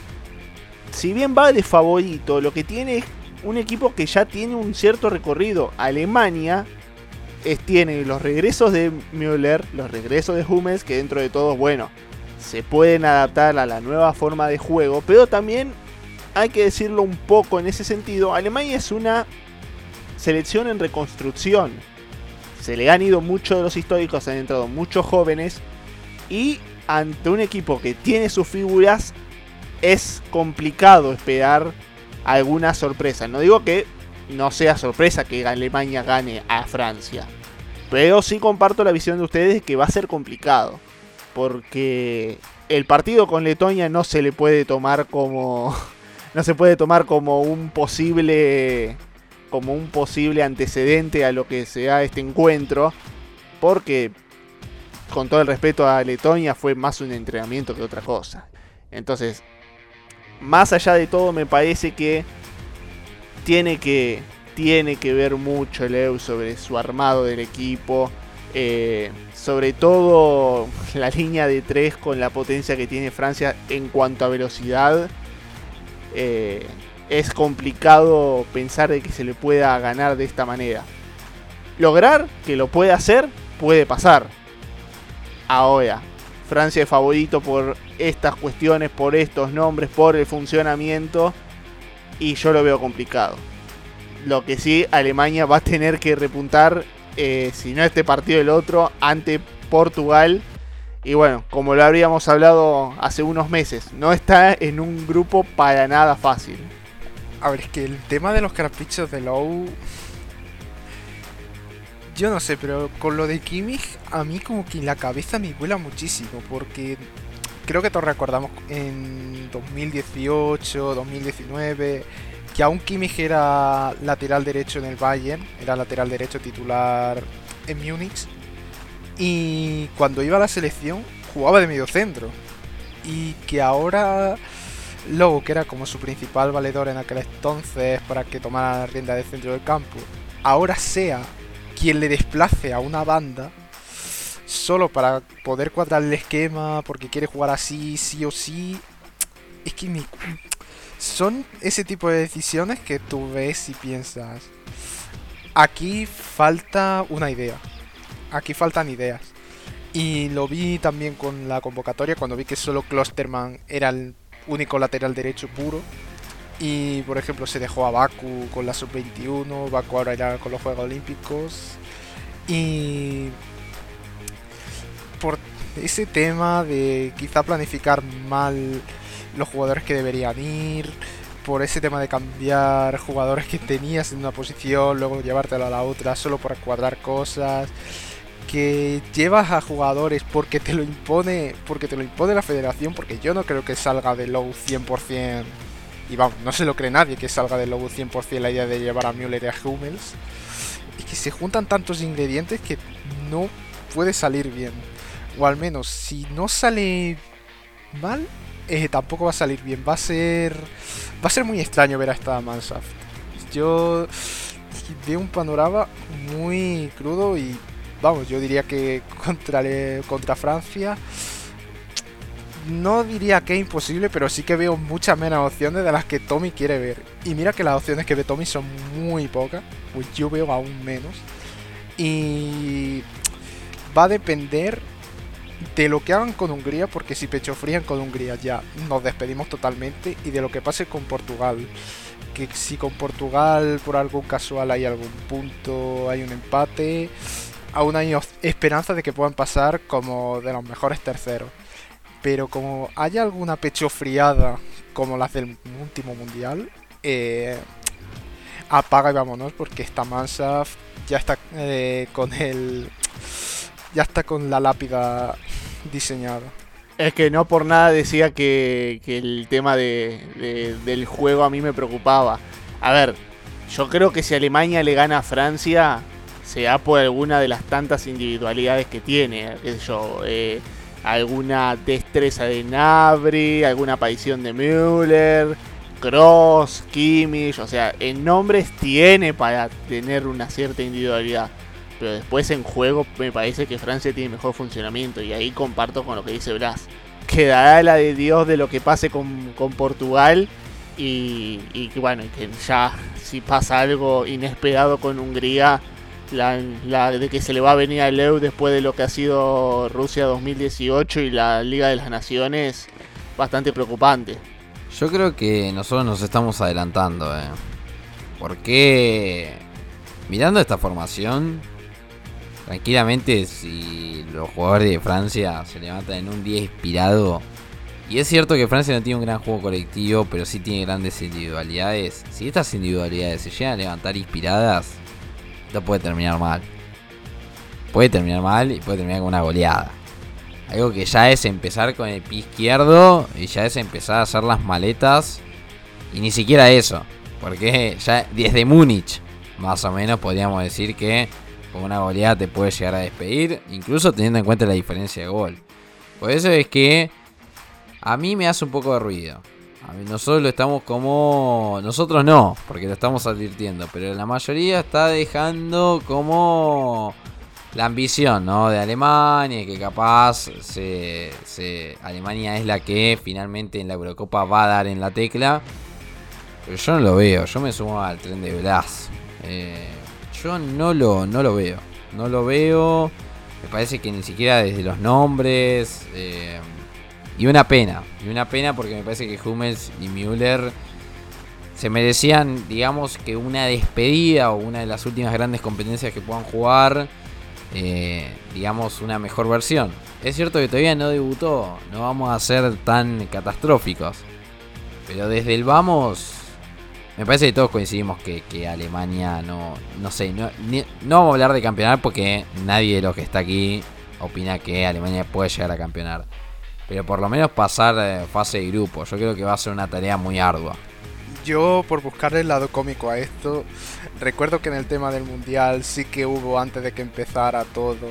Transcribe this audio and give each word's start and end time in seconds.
si 0.92 1.14
bien 1.14 1.36
va 1.38 1.52
de 1.52 1.64
favorito, 1.64 2.42
lo 2.42 2.54
que 2.54 2.64
tiene 2.64 2.98
es 2.98 3.06
un 3.44 3.58
equipo 3.58 3.94
que 3.94 4.06
ya 4.06 4.26
tiene 4.26 4.56
un 4.56 4.74
cierto 4.74 5.10
recorrido. 5.10 5.72
Alemania 5.78 6.66
tiene 7.66 8.04
los 8.06 8.22
regresos 8.22 8.72
de 8.72 8.92
Müller, 9.12 9.64
los 9.74 9.92
regresos 9.92 10.36
de 10.36 10.46
Hummels, 10.48 10.84
que 10.84 10.98
dentro 10.98 11.22
de 11.22 11.30
todo, 11.30 11.56
bueno, 11.56 11.90
se 12.40 12.64
pueden 12.64 13.06
adaptar 13.06 13.58
a 13.58 13.66
la 13.66 13.82
nueva 13.82 14.14
forma 14.14 14.48
de 14.48 14.58
juego, 14.58 15.04
pero 15.06 15.28
también 15.28 15.72
hay 16.34 16.50
que 16.50 16.64
decirlo 16.64 17.04
un 17.04 17.16
poco 17.16 17.60
en 17.60 17.68
ese 17.68 17.84
sentido, 17.84 18.34
Alemania 18.34 18.78
es 18.78 18.92
una 18.92 19.26
selección 20.18 20.68
en 20.68 20.80
reconstrucción. 20.80 21.72
Se 22.62 22.76
le 22.76 22.90
han 22.90 23.02
ido 23.04 23.22
muchos 23.22 23.58
de 23.58 23.64
los 23.64 23.78
históricos, 23.78 24.28
han 24.28 24.38
entrado 24.38 24.68
muchos 24.68 25.06
jóvenes 25.06 25.62
y 26.30 26.60
ante 26.88 27.30
un 27.30 27.40
equipo 27.40 27.80
que 27.80 27.94
tiene 27.94 28.30
sus 28.30 28.48
figuras 28.48 29.14
es 29.82 30.22
complicado 30.32 31.14
esperar 31.14 31.72
alguna 32.24 32.74
sorpresa. 32.74 33.28
No 33.28 33.40
digo 33.40 33.64
que 33.64 33.86
no 34.30 34.52
sea 34.52 34.78
sorpresa 34.78 35.24
que 35.24 35.46
Alemania 35.46 36.04
gane 36.04 36.44
a 36.48 36.64
Francia, 36.64 37.28
pero 37.90 38.22
sí 38.22 38.40
comparto 38.40 38.84
la 38.84 38.92
visión 38.92 39.18
de 39.18 39.24
ustedes 39.24 39.54
de 39.56 39.62
que 39.62 39.76
va 39.76 39.86
a 39.86 39.90
ser 39.90 40.08
complicado 40.08 40.80
porque 41.34 42.40
el 42.70 42.86
partido 42.86 43.28
con 43.28 43.44
Letonia 43.44 43.90
no 43.90 44.04
se 44.04 44.22
le 44.22 44.32
puede 44.32 44.66
tomar 44.66 45.06
como 45.08 45.76
no 46.34 46.44
se 46.44 46.56
puede 46.56 46.78
tomar 46.78 47.06
como 47.06 47.42
un 47.42 47.70
posible 47.70 48.98
como 49.50 49.74
un 49.74 49.88
posible 49.88 50.44
antecedente 50.44 51.26
a 51.26 51.32
lo 51.32 51.48
que 51.48 51.66
sea 51.66 52.04
este 52.04 52.22
encuentro 52.22 52.94
porque 53.60 54.12
con 55.14 55.30
todo 55.30 55.42
el 55.42 55.48
respeto 55.48 55.88
a 55.88 56.04
Letonia 56.04 56.56
fue 56.56 56.74
más 56.74 57.00
un 57.02 57.12
entrenamiento 57.12 57.76
que 57.76 57.82
otra 57.82 58.02
cosa. 58.02 58.48
Entonces, 58.92 59.44
más 60.42 60.74
allá 60.74 60.94
de 60.94 61.08
todo 61.08 61.32
me 61.32 61.46
parece 61.46 61.92
que 61.92 62.24
tiene 63.44 63.78
que, 63.78 64.22
tiene 64.56 64.96
que 64.96 65.14
ver 65.14 65.36
mucho 65.36 65.88
Leo 65.88 66.20
sobre 66.20 66.58
su 66.58 66.78
armado 66.78 67.24
del 67.24 67.40
equipo. 67.40 68.12
Eh, 68.58 69.12
sobre 69.34 69.74
todo 69.74 70.68
la 70.94 71.10
línea 71.10 71.48
de 71.48 71.62
3 71.62 71.98
con 71.98 72.20
la 72.20 72.30
potencia 72.30 72.78
que 72.78 72.88
tiene 72.88 73.12
Francia 73.12 73.56
en 73.70 73.90
cuanto 73.90 74.26
a 74.26 74.30
velocidad. 74.30 75.10
Eh, 76.14 76.66
es 77.10 77.34
complicado 77.34 78.46
pensar 78.54 78.90
de 78.90 79.02
que 79.02 79.10
se 79.10 79.24
le 79.24 79.34
pueda 79.34 79.78
ganar 79.80 80.18
de 80.18 80.24
esta 80.24 80.46
manera. 80.46 80.84
Lograr 81.78 82.28
que 82.46 82.56
lo 82.56 82.68
pueda 82.68 82.96
hacer, 82.96 83.28
puede 83.60 83.86
pasar. 83.86 84.28
Ahora, 85.48 86.02
Francia 86.48 86.84
es 86.84 86.90
favorito 86.90 87.42
por 87.42 87.76
estas 87.98 88.36
cuestiones, 88.36 88.90
por 88.90 89.16
estos 89.16 89.52
nombres, 89.52 89.90
por 89.90 90.16
el 90.16 90.26
funcionamiento. 90.26 91.34
Y 92.20 92.36
yo 92.36 92.54
lo 92.54 92.64
veo 92.64 92.80
complicado. 92.80 93.36
Lo 94.26 94.46
que 94.46 94.58
sí, 94.58 94.86
Alemania 94.92 95.46
va 95.46 95.58
a 95.58 95.62
tener 95.62 96.00
que 96.00 96.16
repuntar, 96.16 96.86
eh, 97.18 97.52
si 97.54 97.74
no 97.74 97.84
este 97.84 98.04
partido 98.04 98.40
el 98.40 98.50
otro, 98.50 98.92
ante 99.02 99.40
Portugal. 99.70 100.42
Y 101.04 101.14
bueno, 101.14 101.44
como 101.50 101.76
lo 101.76 101.84
habríamos 101.84 102.28
hablado 102.28 102.94
hace 103.00 103.22
unos 103.22 103.50
meses, 103.50 103.94
no 103.94 104.14
está 104.14 104.54
en 104.54 104.80
un 104.80 105.06
grupo 105.06 105.44
para 105.44 105.88
nada 105.88 106.16
fácil. 106.16 106.58
A 107.42 107.52
ver, 107.52 107.62
es 107.62 107.70
que 107.70 107.86
el 107.86 107.98
tema 108.08 108.34
de 108.34 108.42
los 108.42 108.54
carapichos 108.54 109.12
de 109.12 109.22
Low. 109.22 109.66
Yo 112.16 112.30
no 112.30 112.40
sé, 112.40 112.56
pero 112.56 112.90
con 113.00 113.18
lo 113.18 113.28
de 113.28 113.40
Kimmich, 113.40 113.98
a 114.10 114.24
mí 114.24 114.40
como 114.40 114.66
que 114.66 114.78
en 114.78 114.86
la 114.86 114.96
cabeza 114.96 115.38
me 115.38 115.54
vuela 115.54 115.78
muchísimo. 115.78 116.42
Porque 116.50 116.98
creo 117.66 117.82
que 117.82 117.90
todos 117.90 118.06
recordamos 118.06 118.52
en 118.70 119.52
2018, 119.52 120.96
2019, 120.96 122.06
que 122.56 122.64
aún 122.64 122.80
Kimmich 122.80 123.20
era 123.20 123.94
lateral 124.02 124.46
derecho 124.46 124.80
en 124.80 124.86
el 124.86 124.96
Bayern, 124.96 125.46
era 125.62 125.76
lateral 125.76 126.10
derecho 126.10 126.40
titular 126.40 127.22
en 127.68 127.86
Múnich. 127.86 128.28
Y 129.18 129.88
cuando 129.98 130.24
iba 130.24 130.38
a 130.38 130.40
la 130.40 130.48
selección, 130.48 131.04
jugaba 131.34 131.60
de 131.60 131.68
medio 131.68 131.86
centro. 131.86 132.30
Y 133.04 133.34
que 133.46 133.62
ahora 133.62 134.38
Lobo, 135.12 135.44
que 135.44 135.52
era 135.52 135.66
como 135.66 135.86
su 135.86 136.00
principal 136.00 136.54
valedor 136.54 136.88
en 136.88 136.98
aquel 136.98 137.20
entonces 137.20 138.02
para 138.08 138.24
que 138.24 138.40
tomara 138.40 138.80
la 138.80 138.86
rienda 138.88 139.16
del 139.16 139.26
centro 139.26 139.52
del 139.52 139.64
campo, 139.64 139.98
ahora 140.44 140.76
sea 140.76 141.22
quien 141.80 142.00
le 142.00 142.10
desplace 142.10 142.74
a 142.74 142.80
una 142.80 143.04
banda 143.04 143.52
solo 144.46 144.90
para 144.90 145.22
poder 145.44 145.72
cuadrar 145.72 146.04
el 146.04 146.14
esquema, 146.14 146.82
porque 146.82 147.10
quiere 147.10 147.28
jugar 147.28 147.50
así, 147.50 147.98
sí 147.98 148.26
o 148.26 148.32
sí. 148.32 148.80
Es 149.66 149.74
que 149.74 150.04
son 150.98 151.46
ese 151.62 151.84
tipo 151.84 152.10
de 152.10 152.20
decisiones 152.20 152.80
que 152.80 153.00
tú 153.00 153.32
ves 153.32 153.70
y 153.70 153.74
piensas. 153.74 154.42
Aquí 155.54 156.06
falta 156.06 157.06
una 157.10 157.32
idea. 157.32 157.58
Aquí 158.32 158.54
faltan 158.54 158.90
ideas. 158.90 159.22
Y 159.94 160.30
lo 160.30 160.48
vi 160.48 160.78
también 160.80 161.16
con 161.16 161.48
la 161.48 161.62
convocatoria 161.62 162.16
cuando 162.16 162.36
vi 162.36 162.44
que 162.44 162.56
solo 162.56 162.82
Klosterman 162.82 163.60
era 163.68 163.90
el 163.90 164.14
único 164.48 164.78
lateral 164.78 165.16
derecho 165.16 165.48
puro. 165.48 165.82
Y 166.60 167.02
por 167.02 167.18
ejemplo 167.18 167.46
se 167.46 167.60
dejó 167.60 167.86
a 167.86 167.92
Baku 167.92 168.48
con 168.54 168.66
la 168.66 168.74
sub-21, 168.74 169.70
Baku 169.70 169.98
ahora 169.98 170.14
ya 170.14 170.38
con 170.38 170.52
los 170.52 170.62
Juegos 170.62 170.86
Olímpicos. 170.86 171.72
Y 172.48 173.30
por 175.20 175.38
ese 175.82 176.06
tema 176.06 176.64
de 176.64 177.14
quizá 177.18 177.44
planificar 177.44 178.02
mal 178.04 178.82
los 179.38 179.48
jugadores 179.50 179.84
que 179.84 179.94
deberían 179.94 180.40
ir, 180.40 180.90
por 181.46 181.62
ese 181.62 181.82
tema 181.82 182.00
de 182.00 182.08
cambiar 182.08 182.98
jugadores 182.98 183.46
que 183.46 183.60
tenías 183.60 184.12
en 184.12 184.20
una 184.20 184.32
posición, 184.32 185.00
luego 185.00 185.22
llevártelo 185.22 185.66
a 185.66 185.70
la 185.70 185.84
otra 185.84 186.16
solo 186.16 186.38
para 186.38 186.56
cuadrar 186.56 186.98
cosas, 186.98 187.70
que 188.50 189.02
llevas 189.14 189.52
a 189.52 189.62
jugadores 189.62 190.24
porque 190.32 190.60
te 190.60 190.74
lo 190.74 190.84
impone, 190.84 191.56
porque 191.68 191.88
te 191.88 191.98
lo 191.98 192.04
impone 192.04 192.34
la 192.34 192.42
federación, 192.42 192.94
porque 192.94 193.20
yo 193.20 193.34
no 193.34 193.44
creo 193.44 193.66
que 193.66 193.76
salga 193.76 194.16
de 194.16 194.28
low 194.28 194.54
100%. 194.54 195.44
Y 196.10 196.16
vamos, 196.16 196.38
no 196.44 196.52
se 196.52 196.66
lo 196.66 196.76
cree 196.76 196.92
nadie 196.92 197.18
que 197.18 197.30
salga 197.30 197.58
de 197.58 197.66
low 197.66 197.90
100% 197.90 198.40
la 198.40 198.52
idea 198.52 198.68
de 198.68 198.80
llevar 198.80 199.08
a 199.08 199.14
Müller 199.14 199.44
y 199.44 199.48
a 199.48 199.54
Hummels. 199.64 200.14
Y 201.00 201.04
que 201.04 201.16
se 201.16 201.32
juntan 201.32 201.66
tantos 201.66 202.02
ingredientes 202.02 202.62
que 202.62 202.78
no 203.30 203.50
puede 203.94 204.14
salir 204.14 204.52
bien. 204.52 204.72
O 205.40 205.48
al 205.48 205.58
menos, 205.58 205.88
si 205.88 206.26
no 206.32 206.48
sale 206.48 207.18
mal, 208.02 208.26
eh, 208.68 208.88
tampoco 208.88 209.26
va 209.26 209.32
a 209.32 209.34
salir 209.34 209.62
bien. 209.62 209.84
Va 209.88 209.94
a 209.94 209.98
ser. 209.98 210.56
Va 211.24 211.28
a 211.28 211.30
ser 211.30 211.44
muy 211.44 211.60
extraño 211.60 211.98
ver 211.98 212.12
a 212.12 212.14
esta 212.14 212.40
Manshaft. 212.40 212.88
Yo 213.52 214.08
veo 215.08 215.20
un 215.20 215.28
panorama 215.28 215.88
muy 216.32 216.92
crudo 216.98 217.38
y 217.38 217.58
vamos, 218.02 218.28
yo 218.28 218.40
diría 218.40 218.64
que 218.64 219.02
contra, 219.24 219.64
contra 220.08 220.36
Francia 220.36 220.98
no 222.68 223.04
diría 223.04 223.42
que 223.42 223.54
es 223.54 223.60
imposible, 223.60 224.10
pero 224.10 224.30
sí 224.30 224.44
que 224.44 224.56
veo 224.56 224.78
muchas 224.78 225.18
menos 225.18 225.52
opciones 225.52 225.84
de 225.84 225.92
las 225.92 226.06
que 226.06 226.20
Tommy 226.20 226.52
quiere 226.52 226.80
ver. 226.80 227.02
Y 227.24 227.36
mira 227.36 227.54
que 227.54 227.64
las 227.64 227.76
opciones 227.76 228.06
que 228.06 228.16
ve 228.16 228.24
Tommy 228.24 228.46
son 228.46 228.66
muy 228.98 229.28
pocas, 229.28 229.64
pues 229.94 230.08
yo 230.16 230.30
veo 230.30 230.52
aún 230.52 230.84
menos. 230.84 231.14
Y 231.98 233.04
va 233.98 234.04
a 234.04 234.08
depender 234.08 234.80
de 235.76 235.90
lo 235.90 236.04
que 236.04 236.14
hagan 236.14 236.34
con 236.34 236.52
Hungría, 236.52 236.88
porque 236.88 237.16
si 237.16 237.28
pecho 237.28 237.56
frían 237.56 237.84
con 237.84 238.00
Hungría 238.00 238.36
ya 238.36 238.62
nos 238.90 239.04
despedimos 239.04 239.48
totalmente, 239.48 240.18
y 240.26 240.32
de 240.32 240.42
lo 240.42 240.50
que 240.50 240.62
pase 240.62 240.86
con 240.86 241.04
Portugal. 241.04 241.68
Que 242.34 242.48
si 242.54 242.76
con 242.76 242.92
Portugal 242.94 243.80
por 243.86 243.96
algún 243.96 244.24
casual 244.24 244.72
hay 244.72 244.86
algún 244.86 245.12
punto, 245.30 246.10
hay 246.10 246.22
un 246.22 246.32
empate, 246.32 247.10
aún 247.74 247.96
hay 247.96 248.14
esperanza 248.42 248.94
de 248.94 249.04
que 249.04 249.14
puedan 249.14 249.34
pasar 249.34 249.82
como 249.88 250.42
de 250.42 250.52
los 250.52 250.64
mejores 250.64 251.00
terceros. 251.00 251.50
Pero 252.26 252.48
como 252.48 252.90
haya 252.96 253.22
alguna 253.22 253.56
pechofriada 253.56 254.58
como 254.94 255.16
las 255.16 255.34
del 255.34 255.58
último 255.80 256.16
mundial, 256.16 256.72
eh, 257.04 257.56
apaga 258.68 259.12
y 259.12 259.14
vámonos 259.14 259.54
porque 259.54 259.84
esta 259.84 260.04
Mansaf 260.06 260.74
ya 261.08 261.18
está 261.20 261.38
eh, 261.54 262.08
con 262.14 262.34
el 262.34 262.90
ya 263.94 264.02
está 264.02 264.24
con 264.24 264.50
la 264.50 264.60
lápida 264.60 265.36
diseñada. 265.94 266.52
Es 266.98 267.14
que 267.14 267.30
no 267.30 267.46
por 267.46 267.64
nada 267.64 267.92
decía 267.92 268.32
que, 268.32 269.00
el 269.06 269.46
tema 269.48 269.76
de, 269.76 270.76
del 270.84 271.06
juego 271.06 271.44
a 271.44 271.52
mí 271.52 271.62
me 271.62 271.74
preocupaba. 271.74 272.40
A 272.82 272.92
ver, 272.92 273.14
yo 273.72 273.88
creo 273.88 274.12
que 274.12 274.24
si 274.24 274.34
Alemania 274.34 274.82
le 274.82 274.96
gana 274.96 275.20
a 275.20 275.22
Francia, 275.22 276.02
sea 276.44 276.80
por 276.80 277.00
alguna 277.00 277.40
de 277.40 277.50
las 277.50 277.62
tantas 277.66 278.08
individualidades 278.08 278.88
que 278.88 279.00
tiene. 279.00 279.58
Qué 279.62 279.78
yo, 279.78 280.22
eh, 280.26 280.60
alguna 281.06 281.76
destreza 281.76 282.46
de 282.46 282.64
Nabri, 282.64 283.64
alguna 283.64 283.94
aparición 283.94 284.42
de 284.42 284.54
Müller, 284.54 285.56
Cross, 286.00 286.84
Kimmich. 286.92 287.60
O 287.60 287.68
sea, 287.68 287.94
en 288.00 288.24
nombres 288.24 288.72
tiene 288.78 289.34
para 289.34 289.70
tener 289.88 290.26
una 290.26 290.50
cierta 290.50 290.82
individualidad. 290.82 291.52
Pero 292.00 292.12
después 292.12 292.50
en 292.50 292.64
juego 292.64 293.06
me 293.20 293.32
parece 293.32 293.68
que 293.68 293.78
Francia 293.78 294.14
tiene 294.14 294.30
mejor 294.30 294.54
funcionamiento 294.54 295.22
y 295.22 295.32
ahí 295.32 295.52
comparto 295.52 296.04
con 296.04 296.16
lo 296.16 296.26
que 296.26 296.32
dice 296.32 296.54
Blas. 296.54 296.88
Quedará 297.28 297.84
la 297.84 297.96
de 297.96 298.16
Dios 298.16 298.48
de 298.48 298.58
lo 298.58 298.68
que 298.68 298.82
pase 298.82 299.10
con, 299.10 299.54
Portugal 299.78 300.50
y, 300.98 301.60
y 301.74 301.90
bueno, 301.96 302.24
que 302.38 302.50
ya 302.68 302.92
si 303.22 303.42
pasa 303.42 303.80
algo 303.80 304.26
inesperado 304.28 304.98
con 304.98 305.20
Hungría, 305.20 305.82
la, 306.32 307.12
de 307.12 307.30
que 307.30 307.42
se 307.42 307.54
le 307.54 307.62
va 307.62 307.72
a 307.72 307.76
venir 307.76 308.02
al 308.02 308.20
EU 308.20 308.40
después 308.40 308.74
de 308.74 308.82
lo 308.82 308.94
que 308.94 309.04
ha 309.04 309.10
sido 309.10 309.90
Rusia 309.90 310.26
2018 310.26 311.22
y 311.22 311.32
la 311.32 311.64
Liga 311.64 311.88
de 311.88 311.96
las 311.96 312.10
Naciones, 312.10 312.88
bastante 313.38 313.74
preocupante. 313.74 314.38
Yo 315.00 315.10
creo 315.10 315.36
que 315.36 315.72
nosotros 315.74 316.06
nos 316.06 316.22
estamos 316.22 316.62
adelantando, 316.62 317.38
eh. 317.38 317.50
Porque 318.40 319.54
mirando 320.30 320.60
esta 320.60 320.78
formación, 320.78 321.62
tranquilamente 322.66 323.46
si 323.46 324.26
los 324.34 324.50
jugadores 324.50 324.90
de 324.90 325.00
Francia 325.00 325.66
se 325.66 325.80
levantan 325.80 326.18
en 326.18 326.30
un 326.30 326.44
día 326.44 326.60
inspirado, 326.60 327.42
y 328.10 328.20
es 328.20 328.28
cierto 328.28 328.56
que 328.56 328.68
Francia 328.68 328.94
no 328.94 329.02
tiene 329.02 329.20
un 329.20 329.26
gran 329.26 329.40
juego 329.40 329.64
colectivo, 329.64 330.28
pero 330.30 330.46
sí 330.46 330.60
tiene 330.60 330.86
grandes 330.86 331.22
individualidades, 331.22 332.24
si 332.32 332.48
estas 332.48 332.72
individualidades 332.74 333.42
se 333.42 333.50
llegan 333.50 333.74
a 333.74 333.78
levantar 333.78 334.16
inspiradas, 334.16 334.94
puede 335.82 336.00
terminar 336.00 336.40
mal. 336.40 336.62
Puede 337.92 338.10
terminar 338.10 338.42
mal 338.42 338.72
y 338.72 338.80
puede 338.80 339.00
terminar 339.00 339.22
con 339.22 339.30
una 339.30 339.42
goleada. 339.42 339.92
Algo 340.70 340.92
que 340.92 341.06
ya 341.06 341.30
es 341.32 341.46
empezar 341.46 341.96
con 341.96 342.10
el 342.10 342.22
pie 342.22 342.40
izquierdo 342.40 343.28
y 343.36 343.48
ya 343.48 343.66
es 343.66 343.78
empezar 343.78 344.18
a 344.18 344.22
hacer 344.24 344.44
las 344.44 344.64
maletas. 344.64 345.40
Y 346.14 346.20
ni 346.20 346.32
siquiera 346.32 346.70
eso. 346.70 347.04
Porque 347.40 347.98
ya 348.04 348.28
desde 348.32 348.66
Múnich, 348.66 349.22
más 349.58 349.84
o 349.86 349.92
menos, 349.92 350.20
podríamos 350.20 350.64
decir 350.64 350.96
que 350.96 351.30
con 351.72 351.84
una 351.84 352.00
goleada 352.00 352.36
te 352.36 352.48
puede 352.48 352.72
llegar 352.72 352.96
a 352.96 353.00
despedir, 353.00 353.62
incluso 353.70 354.12
teniendo 354.12 354.40
en 354.40 354.46
cuenta 354.46 354.66
la 354.66 354.74
diferencia 354.74 355.24
de 355.24 355.30
gol. 355.30 355.58
Por 356.20 356.32
eso 356.32 356.50
es 356.50 356.68
que 356.68 357.12
a 358.02 358.18
mí 358.18 358.36
me 358.36 358.48
hace 358.48 358.66
un 358.66 358.72
poco 358.72 358.94
de 358.94 359.00
ruido. 359.00 359.42
Nosotros 360.08 360.42
lo 360.42 360.50
estamos 360.50 360.84
como... 360.84 361.80
Nosotros 361.84 362.24
no, 362.24 362.56
porque 362.68 362.88
lo 362.88 362.94
estamos 362.94 363.28
advirtiendo, 363.28 363.88
pero 363.92 364.14
la 364.14 364.26
mayoría 364.26 364.80
está 364.80 365.08
dejando 365.08 366.02
como 366.06 367.14
la 367.76 367.86
ambición 367.86 368.46
¿no? 368.46 368.70
de 368.70 368.80
Alemania, 368.80 369.66
que 369.66 369.78
capaz 369.78 370.48
Alemania 372.02 372.58
es 372.58 372.66
la 372.66 372.80
que 372.80 373.20
finalmente 373.22 373.80
en 373.80 373.88
la 373.90 373.96
Eurocopa 373.96 374.46
va 374.46 374.64
a 374.64 374.68
dar 374.68 374.88
en 374.88 375.00
la 375.00 375.12
tecla. 375.12 375.62
Pero 376.66 376.78
yo 376.78 376.94
no 376.94 377.00
lo 377.00 377.16
veo, 377.16 377.46
yo 377.46 377.60
me 377.60 377.72
sumo 377.72 378.02
al 378.02 378.18
tren 378.18 378.42
de 378.42 378.60
Blas. 378.60 379.10
Eh, 379.44 379.90
yo 380.42 380.58
no 380.58 380.94
lo, 380.94 381.28
no 381.28 381.44
lo 381.44 381.54
veo, 381.54 381.78
no 382.14 382.28
lo 382.28 382.46
veo. 382.46 383.12
Me 383.62 383.70
parece 383.70 384.00
que 384.00 384.12
ni 384.12 384.24
siquiera 384.24 384.64
desde 384.64 384.82
los 384.82 384.98
nombres. 384.98 386.08
eh, 386.14 386.60
y 387.38 387.48
una 387.48 387.68
pena, 387.68 388.04
y 388.26 388.30
una 388.30 388.48
pena 388.48 388.76
porque 388.76 388.96
me 388.96 389.04
parece 389.04 389.28
que 389.28 389.50
Hummels 389.50 389.92
y 390.02 390.08
Müller 390.08 390.72
se 391.76 391.90
merecían, 391.90 392.68
digamos, 392.70 393.18
que 393.18 393.36
una 393.36 393.66
despedida 393.66 394.52
o 394.52 394.56
una 394.56 394.80
de 394.80 394.86
las 394.86 395.06
últimas 395.06 395.34
grandes 395.34 395.60
competencias 395.62 396.14
que 396.14 396.22
puedan 396.22 396.44
jugar, 396.44 397.08
eh, 397.74 398.28
digamos, 398.54 399.02
una 399.02 399.20
mejor 399.20 399.50
versión. 399.50 399.92
Es 400.24 400.38
cierto 400.38 400.60
que 400.60 400.68
todavía 400.70 400.96
no 400.96 401.10
debutó, 401.10 401.78
no 401.92 402.02
vamos 402.02 402.32
a 402.32 402.40
ser 402.40 402.76
tan 402.78 403.26
catastróficos, 403.28 404.18
pero 405.06 405.28
desde 405.28 405.54
el 405.54 405.66
vamos, 405.66 406.32
me 407.18 407.26
parece 407.26 407.48
que 407.48 407.54
todos 407.54 407.70
coincidimos 407.70 408.18
que, 408.20 408.42
que 408.42 408.68
Alemania 408.68 409.42
no, 409.42 409.74
no 410.02 410.10
sé, 410.12 410.32
no, 410.32 410.50
ni- 410.70 410.86
no 411.02 411.18
vamos 411.20 411.32
a 411.32 411.34
hablar 411.34 411.54
de 411.54 411.62
campeonar 411.62 412.02
porque 412.02 412.46
nadie 412.66 412.96
de 412.96 413.02
los 413.02 413.14
que 413.14 413.22
está 413.22 413.40
aquí 413.40 413.84
opina 414.22 414.58
que 414.60 414.88
Alemania 414.88 415.26
puede 415.26 415.50
llegar 415.50 415.72
a 415.72 415.78
campeonar. 415.78 416.26
Pero 416.88 417.04
por 417.04 417.20
lo 417.20 417.30
menos 417.30 417.52
pasar 417.52 417.96
eh, 417.98 418.26
fase 418.32 418.60
de 418.60 418.68
grupo, 418.68 419.06
yo 419.06 419.18
creo 419.18 419.36
que 419.36 419.44
va 419.44 419.54
a 419.54 419.58
ser 419.58 419.74
una 419.74 419.88
tarea 419.88 420.18
muy 420.18 420.40
ardua. 420.40 420.76
Yo, 421.44 421.84
por 421.88 422.02
buscarle 422.02 422.42
el 422.42 422.48
lado 422.48 422.68
cómico 422.70 423.10
a 423.10 423.20
esto, 423.20 423.64
recuerdo 424.20 424.62
que 424.62 424.70
en 424.70 424.76
el 424.76 424.86
tema 424.86 425.12
del 425.12 425.24
mundial 425.24 425.84
sí 425.84 426.06
que 426.06 426.26
hubo 426.26 426.60
antes 426.60 426.84
de 426.84 426.92
que 426.92 427.02
empezara 427.02 427.64
todo, 427.66 428.08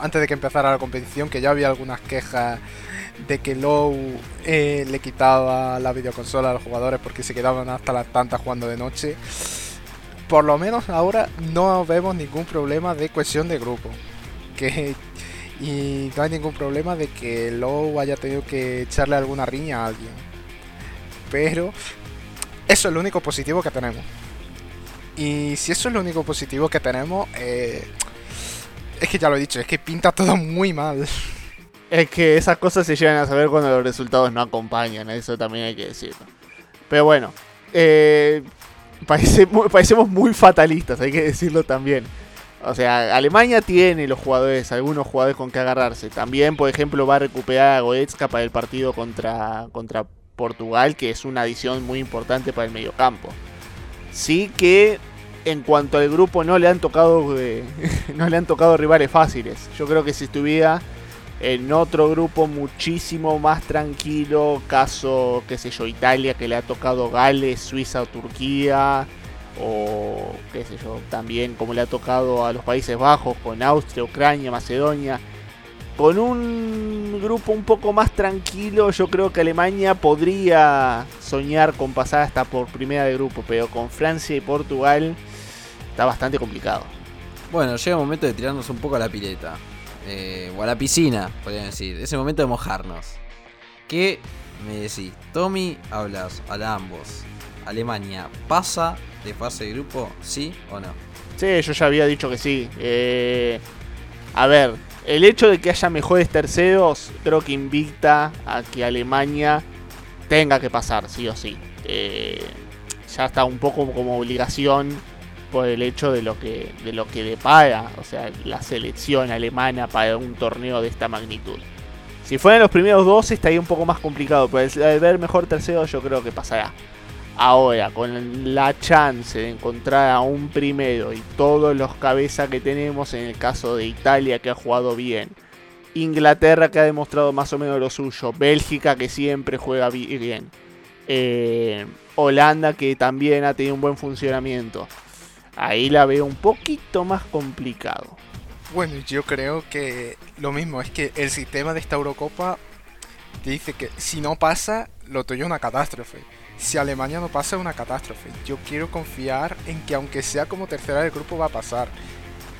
antes 0.00 0.20
de 0.20 0.26
que 0.28 0.34
empezara 0.34 0.70
la 0.70 0.78
competición, 0.78 1.28
que 1.28 1.40
ya 1.40 1.50
había 1.50 1.68
algunas 1.68 2.00
quejas 2.00 2.60
de 3.28 3.38
que 3.38 3.54
Low 3.54 3.96
eh, 4.44 4.84
le 4.88 4.98
quitaba 4.98 5.80
la 5.80 5.92
videoconsola 5.92 6.50
a 6.50 6.54
los 6.54 6.62
jugadores 6.62 7.00
porque 7.02 7.22
se 7.22 7.34
quedaban 7.34 7.68
hasta 7.68 7.92
las 7.92 8.06
tantas 8.06 8.40
jugando 8.40 8.68
de 8.68 8.76
noche. 8.76 9.16
Por 10.28 10.44
lo 10.44 10.58
menos 10.58 10.88
ahora 10.88 11.28
no 11.52 11.84
vemos 11.84 12.14
ningún 12.14 12.44
problema 12.44 12.94
de 12.94 13.08
cohesión 13.08 13.48
de 13.48 13.58
grupo. 13.58 13.90
Que, 14.56 14.94
y 15.60 16.10
no 16.16 16.22
hay 16.22 16.30
ningún 16.30 16.52
problema 16.52 16.96
de 16.96 17.08
que 17.08 17.50
Low 17.50 17.98
haya 17.98 18.16
tenido 18.16 18.44
que 18.44 18.82
echarle 18.82 19.16
alguna 19.16 19.46
riña 19.46 19.82
a 19.82 19.86
alguien. 19.86 20.10
Pero 21.30 21.72
eso 22.68 22.88
es 22.88 22.94
lo 22.94 23.00
único 23.00 23.20
positivo 23.20 23.62
que 23.62 23.70
tenemos. 23.70 24.02
Y 25.16 25.56
si 25.56 25.72
eso 25.72 25.88
es 25.88 25.94
lo 25.94 26.00
único 26.00 26.22
positivo 26.22 26.68
que 26.68 26.80
tenemos, 26.80 27.28
eh, 27.36 27.86
es 29.00 29.08
que 29.08 29.18
ya 29.18 29.30
lo 29.30 29.36
he 29.36 29.40
dicho, 29.40 29.58
es 29.60 29.66
que 29.66 29.78
pinta 29.78 30.12
todo 30.12 30.36
muy 30.36 30.72
mal. 30.72 31.06
Es 31.88 32.10
que 32.10 32.36
esas 32.36 32.58
cosas 32.58 32.86
se 32.86 32.96
llegan 32.96 33.16
a 33.16 33.26
saber 33.26 33.48
cuando 33.48 33.70
los 33.70 33.84
resultados 33.84 34.32
no 34.32 34.40
acompañan, 34.40 35.08
eso 35.08 35.38
también 35.38 35.66
hay 35.66 35.76
que 35.76 35.86
decirlo. 35.86 36.26
Pero 36.88 37.04
bueno, 37.04 37.32
eh, 37.72 38.42
parecemos 39.06 40.08
muy 40.08 40.34
fatalistas, 40.34 41.00
hay 41.00 41.12
que 41.12 41.22
decirlo 41.22 41.62
también. 41.62 42.04
O 42.66 42.74
sea, 42.74 43.16
Alemania 43.16 43.60
tiene 43.60 44.08
los 44.08 44.18
jugadores, 44.18 44.72
algunos 44.72 45.06
jugadores 45.06 45.36
con 45.36 45.52
que 45.52 45.60
agarrarse. 45.60 46.10
También, 46.10 46.56
por 46.56 46.68
ejemplo, 46.68 47.06
va 47.06 47.14
a 47.14 47.20
recuperar 47.20 47.78
a 47.78 47.80
Goetzka 47.80 48.26
para 48.26 48.42
el 48.42 48.50
partido 48.50 48.92
contra, 48.92 49.68
contra 49.70 50.04
Portugal, 50.34 50.96
que 50.96 51.10
es 51.10 51.24
una 51.24 51.42
adición 51.42 51.84
muy 51.84 52.00
importante 52.00 52.52
para 52.52 52.66
el 52.66 52.72
mediocampo. 52.72 53.28
Sí 54.10 54.50
que 54.56 54.98
en 55.44 55.62
cuanto 55.62 55.98
al 55.98 56.08
grupo 56.10 56.42
no 56.42 56.58
le 56.58 56.66
han 56.66 56.80
tocado 56.80 57.38
eh, 57.38 57.62
no 58.16 58.28
le 58.28 58.36
han 58.36 58.46
tocado 58.46 58.76
rivales 58.76 59.12
fáciles. 59.12 59.70
Yo 59.78 59.86
creo 59.86 60.02
que 60.02 60.12
si 60.12 60.24
estuviera 60.24 60.82
en 61.38 61.72
otro 61.72 62.10
grupo 62.10 62.48
muchísimo 62.48 63.38
más 63.38 63.62
tranquilo, 63.62 64.60
caso, 64.66 65.44
qué 65.46 65.56
sé 65.56 65.70
yo, 65.70 65.86
Italia 65.86 66.34
que 66.34 66.48
le 66.48 66.56
ha 66.56 66.62
tocado 66.62 67.10
Gales, 67.10 67.60
Suiza 67.60 68.02
o 68.02 68.06
Turquía, 68.06 69.06
o 69.60 70.32
qué 70.52 70.64
sé 70.64 70.76
yo, 70.82 71.00
también 71.10 71.54
como 71.54 71.74
le 71.74 71.80
ha 71.80 71.86
tocado 71.86 72.44
a 72.44 72.52
los 72.52 72.64
Países 72.64 72.96
Bajos, 72.98 73.36
con 73.42 73.62
Austria, 73.62 74.04
Ucrania, 74.04 74.50
Macedonia. 74.50 75.20
Con 75.96 76.18
un 76.18 77.20
grupo 77.22 77.52
un 77.52 77.64
poco 77.64 77.92
más 77.92 78.12
tranquilo, 78.12 78.90
yo 78.90 79.08
creo 79.08 79.32
que 79.32 79.40
Alemania 79.40 79.94
podría 79.94 81.06
soñar 81.22 81.72
con 81.72 81.94
pasar 81.94 82.20
hasta 82.20 82.44
por 82.44 82.66
primera 82.66 83.04
de 83.04 83.14
grupo, 83.14 83.42
pero 83.48 83.68
con 83.68 83.88
Francia 83.88 84.36
y 84.36 84.42
Portugal 84.42 85.16
está 85.90 86.04
bastante 86.04 86.38
complicado. 86.38 86.82
Bueno, 87.50 87.76
llega 87.76 87.96
el 87.96 88.02
momento 88.02 88.26
de 88.26 88.34
tirarnos 88.34 88.68
un 88.68 88.76
poco 88.76 88.96
a 88.96 88.98
la 88.98 89.08
pileta. 89.08 89.56
eh, 90.06 90.52
o 90.56 90.62
a 90.62 90.66
la 90.66 90.76
piscina, 90.76 91.30
podrían 91.42 91.66
decir. 91.66 91.96
Es 92.00 92.12
el 92.12 92.18
momento 92.18 92.42
de 92.42 92.46
mojarnos. 92.46 93.06
¿Qué 93.88 94.20
me 94.66 94.76
decís? 94.76 95.12
Tommy, 95.32 95.78
hablas 95.90 96.42
a 96.48 96.74
ambos. 96.74 97.24
Alemania, 97.66 98.28
¿pasa 98.48 98.96
de 99.24 99.34
fase 99.34 99.64
de 99.64 99.72
grupo? 99.72 100.10
¿Sí 100.22 100.54
o 100.70 100.80
no? 100.80 100.88
Sí, 101.36 101.60
yo 101.60 101.72
ya 101.72 101.86
había 101.86 102.06
dicho 102.06 102.30
que 102.30 102.38
sí. 102.38 102.68
Eh, 102.78 103.60
a 104.34 104.46
ver, 104.46 104.74
el 105.04 105.24
hecho 105.24 105.48
de 105.48 105.60
que 105.60 105.70
haya 105.70 105.90
mejores 105.90 106.28
terceros 106.28 107.10
creo 107.22 107.40
que 107.40 107.52
invita 107.52 108.32
a 108.46 108.62
que 108.62 108.84
Alemania 108.84 109.62
tenga 110.28 110.58
que 110.58 110.70
pasar, 110.70 111.08
sí 111.08 111.28
o 111.28 111.36
sí. 111.36 111.56
Eh, 111.84 112.42
ya 113.14 113.26
está 113.26 113.44
un 113.44 113.58
poco 113.58 113.90
como 113.92 114.18
obligación 114.18 114.96
por 115.52 115.66
el 115.68 115.82
hecho 115.82 116.10
de 116.12 116.22
lo 116.22 116.38
que 116.38 116.72
de 116.84 116.92
lo 116.92 117.06
que 117.06 117.22
depara, 117.22 117.90
o 117.98 118.04
sea, 118.04 118.30
la 118.44 118.62
selección 118.62 119.30
alemana 119.30 119.86
para 119.86 120.16
un 120.16 120.34
torneo 120.34 120.82
de 120.82 120.88
esta 120.88 121.08
magnitud. 121.08 121.58
Si 122.24 122.38
fueran 122.38 122.60
los 122.60 122.70
primeros 122.70 123.06
dos 123.06 123.30
estaría 123.30 123.60
un 123.60 123.66
poco 123.66 123.86
más 123.86 124.00
complicado, 124.00 124.48
pero 124.48 124.68
al 124.84 125.00
ver 125.00 125.18
mejor 125.18 125.46
tercero 125.46 125.86
yo 125.86 126.00
creo 126.02 126.24
que 126.24 126.32
pasará. 126.32 126.72
Ahora, 127.38 127.90
con 127.90 128.54
la 128.54 128.78
chance 128.78 129.38
de 129.38 129.50
encontrar 129.50 130.10
a 130.10 130.20
un 130.20 130.48
primero 130.48 131.12
y 131.12 131.22
todos 131.36 131.76
los 131.76 131.94
cabezas 131.96 132.48
que 132.48 132.60
tenemos 132.60 133.12
en 133.12 133.24
el 133.24 133.36
caso 133.36 133.76
de 133.76 133.86
Italia 133.86 134.38
que 134.38 134.48
ha 134.48 134.54
jugado 134.54 134.96
bien, 134.96 135.28
Inglaterra 135.92 136.70
que 136.70 136.78
ha 136.78 136.84
demostrado 136.84 137.32
más 137.32 137.52
o 137.52 137.58
menos 137.58 137.78
lo 137.78 137.90
suyo, 137.90 138.32
Bélgica 138.32 138.96
que 138.96 139.10
siempre 139.10 139.58
juega 139.58 139.90
bi- 139.90 140.16
bien, 140.16 140.50
eh, 141.08 141.86
Holanda 142.14 142.72
que 142.72 142.96
también 142.96 143.44
ha 143.44 143.52
tenido 143.52 143.74
un 143.74 143.82
buen 143.82 143.98
funcionamiento, 143.98 144.88
ahí 145.56 145.90
la 145.90 146.06
veo 146.06 146.24
un 146.24 146.36
poquito 146.36 147.04
más 147.04 147.22
complicado. 147.24 148.16
Bueno, 148.74 148.94
yo 149.06 149.22
creo 149.22 149.62
que 149.68 150.16
lo 150.38 150.52
mismo, 150.52 150.80
es 150.80 150.90
que 150.90 151.12
el 151.16 151.28
sistema 151.30 151.74
de 151.74 151.80
esta 151.80 151.96
Eurocopa 151.96 152.58
dice 153.44 153.74
que 153.74 153.90
si 153.98 154.22
no 154.22 154.36
pasa, 154.36 154.88
lo 155.06 155.24
tuyo 155.24 155.42
es 155.42 155.46
una 155.46 155.58
catástrofe. 155.58 156.18
Si 156.58 156.78
Alemania 156.78 157.20
no 157.20 157.28
pasa, 157.28 157.56
una 157.56 157.72
catástrofe. 157.72 158.30
Yo 158.44 158.56
quiero 158.68 158.90
confiar 158.90 159.56
en 159.66 159.80
que 159.82 159.94
aunque 159.94 160.22
sea 160.22 160.46
como 160.46 160.66
tercera 160.66 161.02
del 161.02 161.10
grupo 161.10 161.36
va 161.36 161.46
a 161.46 161.50
pasar. 161.50 161.88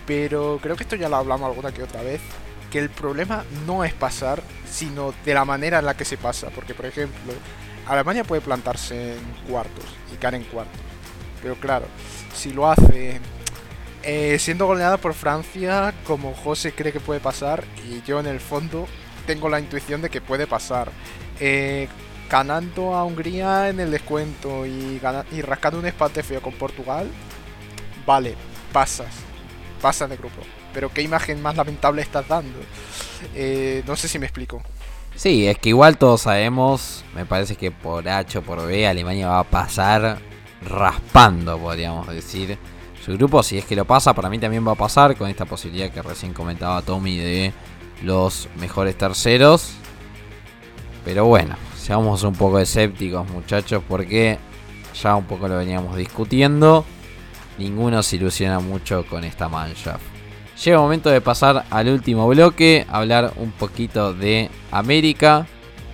Pero 0.07 0.59
creo 0.63 0.77
que 0.77 0.85
esto 0.85 0.97
ya 0.97 1.09
lo 1.09 1.17
hablamos 1.17 1.49
alguna 1.49 1.73
que 1.73 1.83
otra 1.83 2.03
vez. 2.03 2.21
Que 2.71 2.79
el 2.79 2.91
problema 2.91 3.45
no 3.67 3.85
es 3.85 3.95
pasar, 3.95 4.43
sino 4.71 5.15
de 5.25 5.35
la 5.35 5.45
manera 5.45 5.79
en 5.79 5.87
la 5.87 5.97
que 5.97 6.05
se 6.05 6.19
pasa. 6.19 6.51
Porque, 6.51 6.75
por 6.75 6.87
ejemplo, 6.87 7.33
Alemania 7.87 8.25
puede 8.25 8.43
plantarse 8.43 9.15
en 9.15 9.25
cuartos 9.49 9.85
y 10.13 10.17
caer 10.17 10.35
en 10.35 10.45
cuartos. 10.45 10.81
Pero 11.43 11.55
claro, 11.57 11.87
si 12.35 12.53
lo 12.53 12.69
hace 12.69 13.21
eh, 14.03 14.39
siendo 14.39 14.67
goleada 14.67 14.99
por 14.99 15.15
Francia, 15.15 15.93
como 16.07 16.33
José 16.33 16.73
cree 16.73 16.93
que 16.93 17.01
puede 17.01 17.19
pasar, 17.19 17.65
y 17.89 18.03
yo 18.03 18.21
en 18.21 18.27
el 18.27 18.39
fondo 18.39 18.87
tengo 19.27 19.49
la 19.49 19.59
intuición 19.59 20.01
de 20.01 20.11
que 20.11 20.21
puede 20.21 20.47
pasar. 20.47 20.93
Eh, 21.41 21.89
ganando 22.31 22.95
a 22.95 23.05
Hungría 23.05 23.69
en 23.69 23.81
el 23.81 23.91
descuento 23.91 24.67
y, 24.67 25.01
rascando 25.43 25.79
un 25.79 25.87
empate 25.87 26.23
feo 26.23 26.41
con 26.41 26.53
Portugal, 26.55 27.09
vale, 28.07 28.35
pasas, 28.73 29.15
pasas 29.81 30.11
de 30.11 30.17
grupo. 30.17 30.43
Pero 30.73 30.91
qué 30.91 31.03
imagen 31.03 31.41
más 31.41 31.57
lamentable 31.57 32.03
estás 32.03 32.29
dando. 32.29 32.59
Eh, 33.35 33.83
no 33.87 33.97
sé 33.97 34.09
si 34.09 34.19
me 34.19 34.27
explico. 34.27 34.63
Sí, 35.15 35.47
es 35.47 35.59
que 35.59 35.71
igual 35.71 35.97
todos 35.97 36.23
sabemos, 36.23 37.03
me 37.15 37.25
parece 37.25 37.57
que 37.57 37.71
por 37.71 38.07
H 38.07 38.39
o 38.39 38.43
por 38.43 38.67
B 38.67 38.87
Alemania 38.87 39.29
va 39.29 39.39
a 39.39 39.45
pasar 39.45 40.19
raspando, 40.63 41.59
podríamos 41.59 42.07
decir. 42.09 42.59
Su 43.03 43.13
grupo, 43.13 43.43
si 43.43 43.57
es 43.57 43.65
que 43.65 43.77
lo 43.77 43.85
pasa, 43.85 44.15
para 44.15 44.29
mí 44.29 44.39
también 44.39 44.67
va 44.67 44.73
a 44.73 44.77
pasar 44.77 45.17
con 45.17 45.31
esta 45.31 45.45
posibilidad 45.45 45.91
que 45.91 46.03
recién 46.03 46.35
comentaba 46.35 46.83
Tommy 46.83 47.17
de 47.17 47.53
los 48.03 48.49
mejores 48.57 48.99
terceros. 48.99 49.75
Pero 51.05 51.25
bueno, 51.27 51.57
seamos 51.87 52.25
un 52.25 52.35
poco 52.35 52.59
escépticos 52.59 53.31
muchachos 53.31 53.81
porque 53.87 54.39
ya 55.01 55.15
un 55.15 55.25
poco 55.25 55.47
lo 55.47 55.57
veníamos 55.57 55.95
discutiendo. 55.95 56.85
Ninguno 57.59 58.03
se 58.03 58.17
ilusiona 58.17 58.59
mucho 58.59 59.07
con 59.07 59.23
esta 59.23 59.49
mancha. 59.49 59.97
Llega 60.65 60.79
el 60.79 60.83
momento 60.83 61.11
de 61.11 61.21
pasar 61.21 61.65
al 61.71 61.89
último 61.89 62.27
bloque, 62.27 62.85
hablar 62.89 63.35
un 63.37 63.53
poquito 63.53 64.13
de 64.13 64.51
América, 64.73 65.47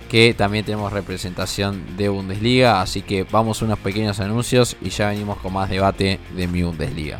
que 0.09 0.33
también 0.33 0.65
tenemos 0.65 0.91
representación 0.91 1.95
de 1.95 2.09
Bundesliga. 2.09 2.81
Así 2.81 3.03
que 3.03 3.23
vamos 3.23 3.61
a 3.61 3.65
unos 3.65 3.77
pequeños 3.77 4.19
anuncios 4.19 4.75
y 4.81 4.89
ya 4.89 5.09
venimos 5.09 5.37
con 5.37 5.53
más 5.53 5.69
debate 5.69 6.19
de 6.35 6.47
mi 6.47 6.63
Bundesliga. 6.63 7.19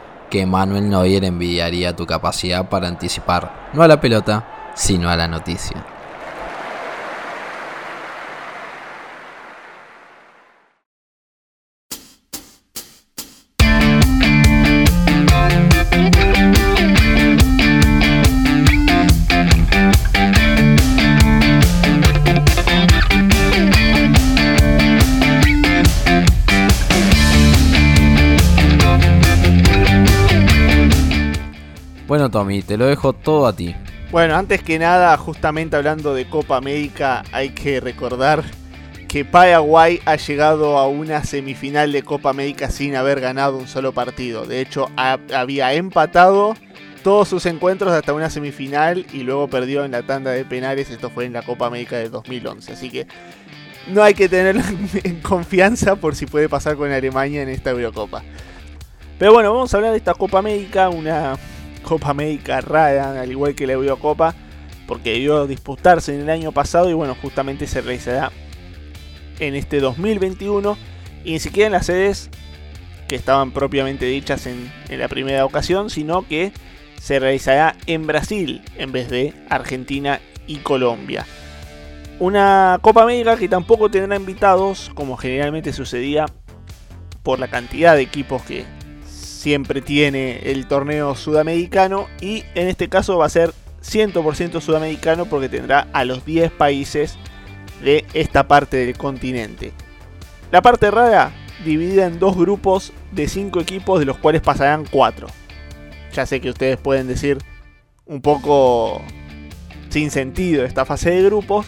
que 0.31 0.45
Manuel 0.47 0.89
Neuer 0.89 1.25
envidiaría 1.25 1.95
tu 1.95 2.07
capacidad 2.07 2.67
para 2.67 2.87
anticipar 2.87 3.69
no 3.73 3.83
a 3.83 3.87
la 3.87 4.01
pelota, 4.01 4.71
sino 4.73 5.09
a 5.09 5.17
la 5.17 5.27
noticia. 5.27 5.85
Bueno, 32.11 32.29
Tommy, 32.29 32.61
te 32.61 32.75
lo 32.75 32.87
dejo 32.87 33.13
todo 33.13 33.47
a 33.47 33.55
ti. 33.55 33.73
Bueno, 34.11 34.35
antes 34.35 34.61
que 34.61 34.77
nada, 34.77 35.15
justamente 35.15 35.77
hablando 35.77 36.13
de 36.13 36.27
Copa 36.27 36.57
América, 36.57 37.23
hay 37.31 37.51
que 37.51 37.79
recordar 37.79 38.43
que 39.07 39.23
Paraguay 39.23 40.01
ha 40.03 40.17
llegado 40.17 40.77
a 40.77 40.89
una 40.89 41.23
semifinal 41.23 41.93
de 41.93 42.03
Copa 42.03 42.29
América 42.31 42.69
sin 42.69 42.97
haber 42.97 43.21
ganado 43.21 43.55
un 43.55 43.65
solo 43.65 43.93
partido. 43.93 44.45
De 44.45 44.59
hecho, 44.59 44.89
ha- 44.97 45.19
había 45.33 45.71
empatado 45.71 46.53
todos 47.01 47.29
sus 47.29 47.45
encuentros 47.45 47.93
hasta 47.93 48.11
una 48.11 48.29
semifinal 48.29 49.05
y 49.13 49.19
luego 49.23 49.47
perdió 49.47 49.85
en 49.85 49.91
la 49.91 50.01
tanda 50.03 50.31
de 50.31 50.43
penales. 50.43 50.89
Esto 50.89 51.09
fue 51.11 51.23
en 51.23 51.31
la 51.31 51.43
Copa 51.43 51.67
América 51.67 51.95
de 51.95 52.09
2011. 52.09 52.73
Así 52.73 52.89
que 52.89 53.07
no 53.87 54.03
hay 54.03 54.15
que 54.15 54.27
tener 54.27 54.57
en 55.05 55.21
confianza 55.21 55.95
por 55.95 56.13
si 56.17 56.25
puede 56.25 56.49
pasar 56.49 56.75
con 56.75 56.91
Alemania 56.91 57.41
en 57.41 57.47
esta 57.47 57.69
Eurocopa. 57.69 58.21
Pero 59.17 59.31
bueno, 59.31 59.53
vamos 59.53 59.73
a 59.73 59.77
hablar 59.77 59.91
de 59.91 59.97
esta 59.99 60.13
Copa 60.13 60.39
América, 60.39 60.89
una 60.89 61.37
Copa 61.83 62.09
América 62.09 62.61
rara, 62.61 63.21
al 63.21 63.31
igual 63.31 63.55
que 63.55 63.67
la 63.67 63.73
Eurocopa, 63.73 64.35
porque 64.87 65.11
debió 65.11 65.47
disputarse 65.47 66.13
en 66.13 66.21
el 66.21 66.29
año 66.29 66.51
pasado 66.51 66.89
y 66.89 66.93
bueno, 66.93 67.15
justamente 67.21 67.67
se 67.67 67.81
realizará 67.81 68.31
en 69.39 69.55
este 69.55 69.79
2021 69.79 70.77
y 71.23 71.33
ni 71.33 71.39
siquiera 71.39 71.67
en 71.67 71.73
las 71.73 71.85
sedes 71.85 72.29
que 73.07 73.15
estaban 73.15 73.51
propiamente 73.51 74.05
dichas 74.05 74.45
en, 74.47 74.71
en 74.89 74.99
la 74.99 75.07
primera 75.07 75.45
ocasión, 75.45 75.89
sino 75.89 76.27
que 76.27 76.51
se 76.99 77.19
realizará 77.19 77.75
en 77.87 78.05
Brasil 78.05 78.61
en 78.77 78.91
vez 78.91 79.09
de 79.09 79.33
Argentina 79.49 80.21
y 80.47 80.57
Colombia. 80.57 81.25
Una 82.19 82.77
Copa 82.81 83.03
América 83.03 83.35
que 83.35 83.49
tampoco 83.49 83.89
tendrá 83.89 84.15
invitados, 84.15 84.91
como 84.93 85.17
generalmente 85.17 85.73
sucedía 85.73 86.27
por 87.23 87.39
la 87.39 87.47
cantidad 87.47 87.95
de 87.95 88.03
equipos 88.03 88.43
que 88.43 88.65
siempre 89.41 89.81
tiene 89.81 90.51
el 90.51 90.67
torneo 90.67 91.15
sudamericano 91.15 92.07
y 92.21 92.43
en 92.53 92.67
este 92.67 92.89
caso 92.89 93.17
va 93.17 93.25
a 93.25 93.29
ser 93.29 93.53
100% 93.83 94.61
sudamericano 94.61 95.25
porque 95.25 95.49
tendrá 95.49 95.87
a 95.93 96.05
los 96.05 96.23
10 96.25 96.51
países 96.51 97.17
de 97.83 98.05
esta 98.13 98.47
parte 98.47 98.77
del 98.77 98.95
continente. 98.95 99.71
La 100.51 100.61
parte 100.61 100.91
rara 100.91 101.31
dividida 101.65 102.05
en 102.05 102.19
dos 102.19 102.37
grupos 102.37 102.93
de 103.13 103.27
5 103.27 103.59
equipos 103.61 103.99
de 103.99 104.05
los 104.05 104.19
cuales 104.19 104.41
pasarán 104.41 104.85
4. 104.85 105.25
Ya 106.13 106.27
sé 106.27 106.39
que 106.39 106.51
ustedes 106.51 106.77
pueden 106.77 107.07
decir 107.07 107.39
un 108.05 108.21
poco 108.21 109.01
sin 109.89 110.11
sentido 110.11 110.65
esta 110.65 110.85
fase 110.85 111.09
de 111.09 111.23
grupos, 111.23 111.65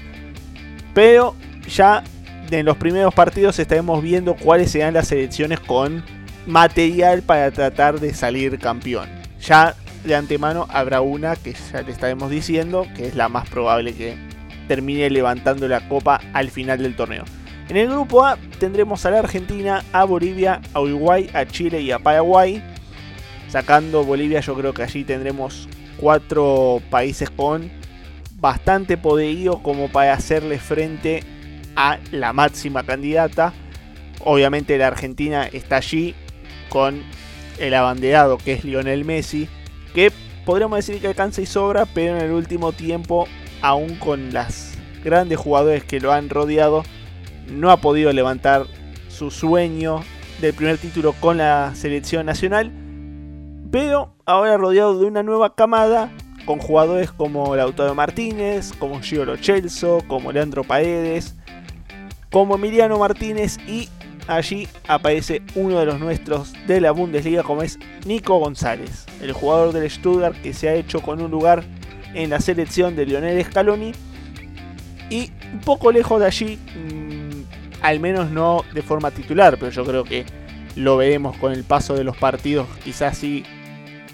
pero 0.93 1.33
ya 1.67 2.03
en 2.51 2.67
los 2.67 2.77
primeros 2.77 3.15
partidos 3.15 3.57
estaremos 3.57 4.03
viendo 4.03 4.35
cuáles 4.35 4.69
serán 4.69 4.93
las 4.93 5.07
selecciones 5.07 5.59
con 5.59 6.03
material 6.45 7.21
para 7.21 7.51
tratar 7.51 7.99
de 7.99 8.13
salir 8.13 8.59
campeón. 8.59 9.09
Ya 9.41 9.75
de 10.03 10.15
antemano 10.15 10.67
habrá 10.69 11.01
una 11.01 11.35
que 11.35 11.53
ya 11.53 11.81
le 11.81 11.91
estaremos 11.91 12.29
diciendo 12.29 12.87
que 12.95 13.07
es 13.07 13.15
la 13.15 13.29
más 13.29 13.49
probable 13.49 13.93
que 13.93 14.17
termine 14.67 15.09
levantando 15.09 15.67
la 15.67 15.87
copa 15.87 16.21
al 16.33 16.49
final 16.49 16.81
del 16.81 16.95
torneo. 16.95 17.23
En 17.69 17.77
el 17.77 17.89
grupo 17.89 18.25
A 18.25 18.37
tendremos 18.59 19.05
a 19.05 19.11
la 19.11 19.19
Argentina, 19.19 19.83
a 19.93 20.03
Bolivia, 20.03 20.61
a 20.73 20.81
Uruguay, 20.81 21.29
a 21.33 21.45
Chile 21.45 21.81
y 21.81 21.91
a 21.91 21.99
Paraguay. 21.99 22.61
Sacando 23.47 24.03
Bolivia 24.03 24.41
yo 24.41 24.55
creo 24.55 24.73
que 24.73 24.83
allí 24.83 25.03
tendremos 25.03 25.69
cuatro 25.97 26.81
países 26.89 27.29
con 27.29 27.71
bastante 28.35 28.97
poderío 28.97 29.63
como 29.63 29.89
para 29.89 30.13
hacerle 30.13 30.59
frente 30.59 31.23
a 31.75 31.99
la 32.11 32.33
máxima 32.33 32.83
candidata. 32.83 33.53
Obviamente 34.19 34.77
la 34.77 34.87
Argentina 34.87 35.47
está 35.47 35.77
allí 35.77 36.13
con 36.73 37.03
el 37.59 37.75
abanderado 37.75 38.39
que 38.39 38.53
es 38.53 38.63
Lionel 38.65 39.05
Messi, 39.05 39.47
que 39.93 40.11
podríamos 40.43 40.77
decir 40.77 40.99
que 40.99 41.07
alcanza 41.07 41.39
y 41.43 41.45
sobra, 41.45 41.85
pero 41.85 42.17
en 42.17 42.23
el 42.23 42.31
último 42.31 42.71
tiempo, 42.71 43.27
aún 43.61 43.95
con 43.97 44.33
las 44.33 44.75
grandes 45.03 45.37
jugadores 45.37 45.83
que 45.83 45.99
lo 45.99 46.11
han 46.11 46.29
rodeado, 46.29 46.83
no 47.47 47.69
ha 47.69 47.77
podido 47.77 48.11
levantar 48.11 48.65
su 49.07 49.29
sueño 49.29 50.01
del 50.41 50.55
primer 50.55 50.79
título 50.79 51.13
con 51.19 51.37
la 51.37 51.73
selección 51.75 52.25
nacional, 52.25 52.71
pero 53.69 54.15
ahora 54.25 54.57
rodeado 54.57 54.99
de 54.99 55.05
una 55.05 55.21
nueva 55.21 55.53
camada 55.53 56.09
con 56.47 56.57
jugadores 56.57 57.11
como 57.11 57.55
Lautaro 57.55 57.93
Martínez, 57.93 58.73
como 58.79 58.99
Gio 58.99 59.25
Lo 59.25 59.37
Celso, 59.37 59.99
como 60.07 60.31
Leandro 60.31 60.63
Paredes, 60.63 61.35
como 62.31 62.55
Emiliano 62.55 62.97
Martínez 62.97 63.59
y 63.67 63.89
allí 64.27 64.67
aparece 64.87 65.41
uno 65.55 65.79
de 65.79 65.85
los 65.85 65.99
nuestros 65.99 66.53
de 66.67 66.81
la 66.81 66.91
Bundesliga 66.91 67.43
como 67.43 67.63
es 67.63 67.79
Nico 68.05 68.37
González, 68.37 69.05
el 69.21 69.33
jugador 69.33 69.73
del 69.73 69.89
Stuttgart 69.89 70.35
que 70.41 70.53
se 70.53 70.69
ha 70.69 70.73
hecho 70.75 71.01
con 71.01 71.21
un 71.21 71.31
lugar 71.31 71.63
en 72.13 72.29
la 72.29 72.39
selección 72.39 72.95
de 72.95 73.05
Lionel 73.05 73.43
Scaloni 73.43 73.91
y 75.09 75.31
un 75.53 75.59
poco 75.59 75.91
lejos 75.91 76.19
de 76.19 76.25
allí, 76.25 76.59
mmm, 76.75 77.43
al 77.81 77.99
menos 77.99 78.31
no 78.31 78.63
de 78.73 78.81
forma 78.81 79.11
titular, 79.11 79.57
pero 79.57 79.71
yo 79.71 79.83
creo 79.83 80.03
que 80.03 80.25
lo 80.75 80.97
veremos 80.97 81.37
con 81.37 81.51
el 81.51 81.63
paso 81.63 81.95
de 81.95 82.03
los 82.03 82.17
partidos, 82.17 82.67
quizás 82.83 83.17
sí 83.17 83.43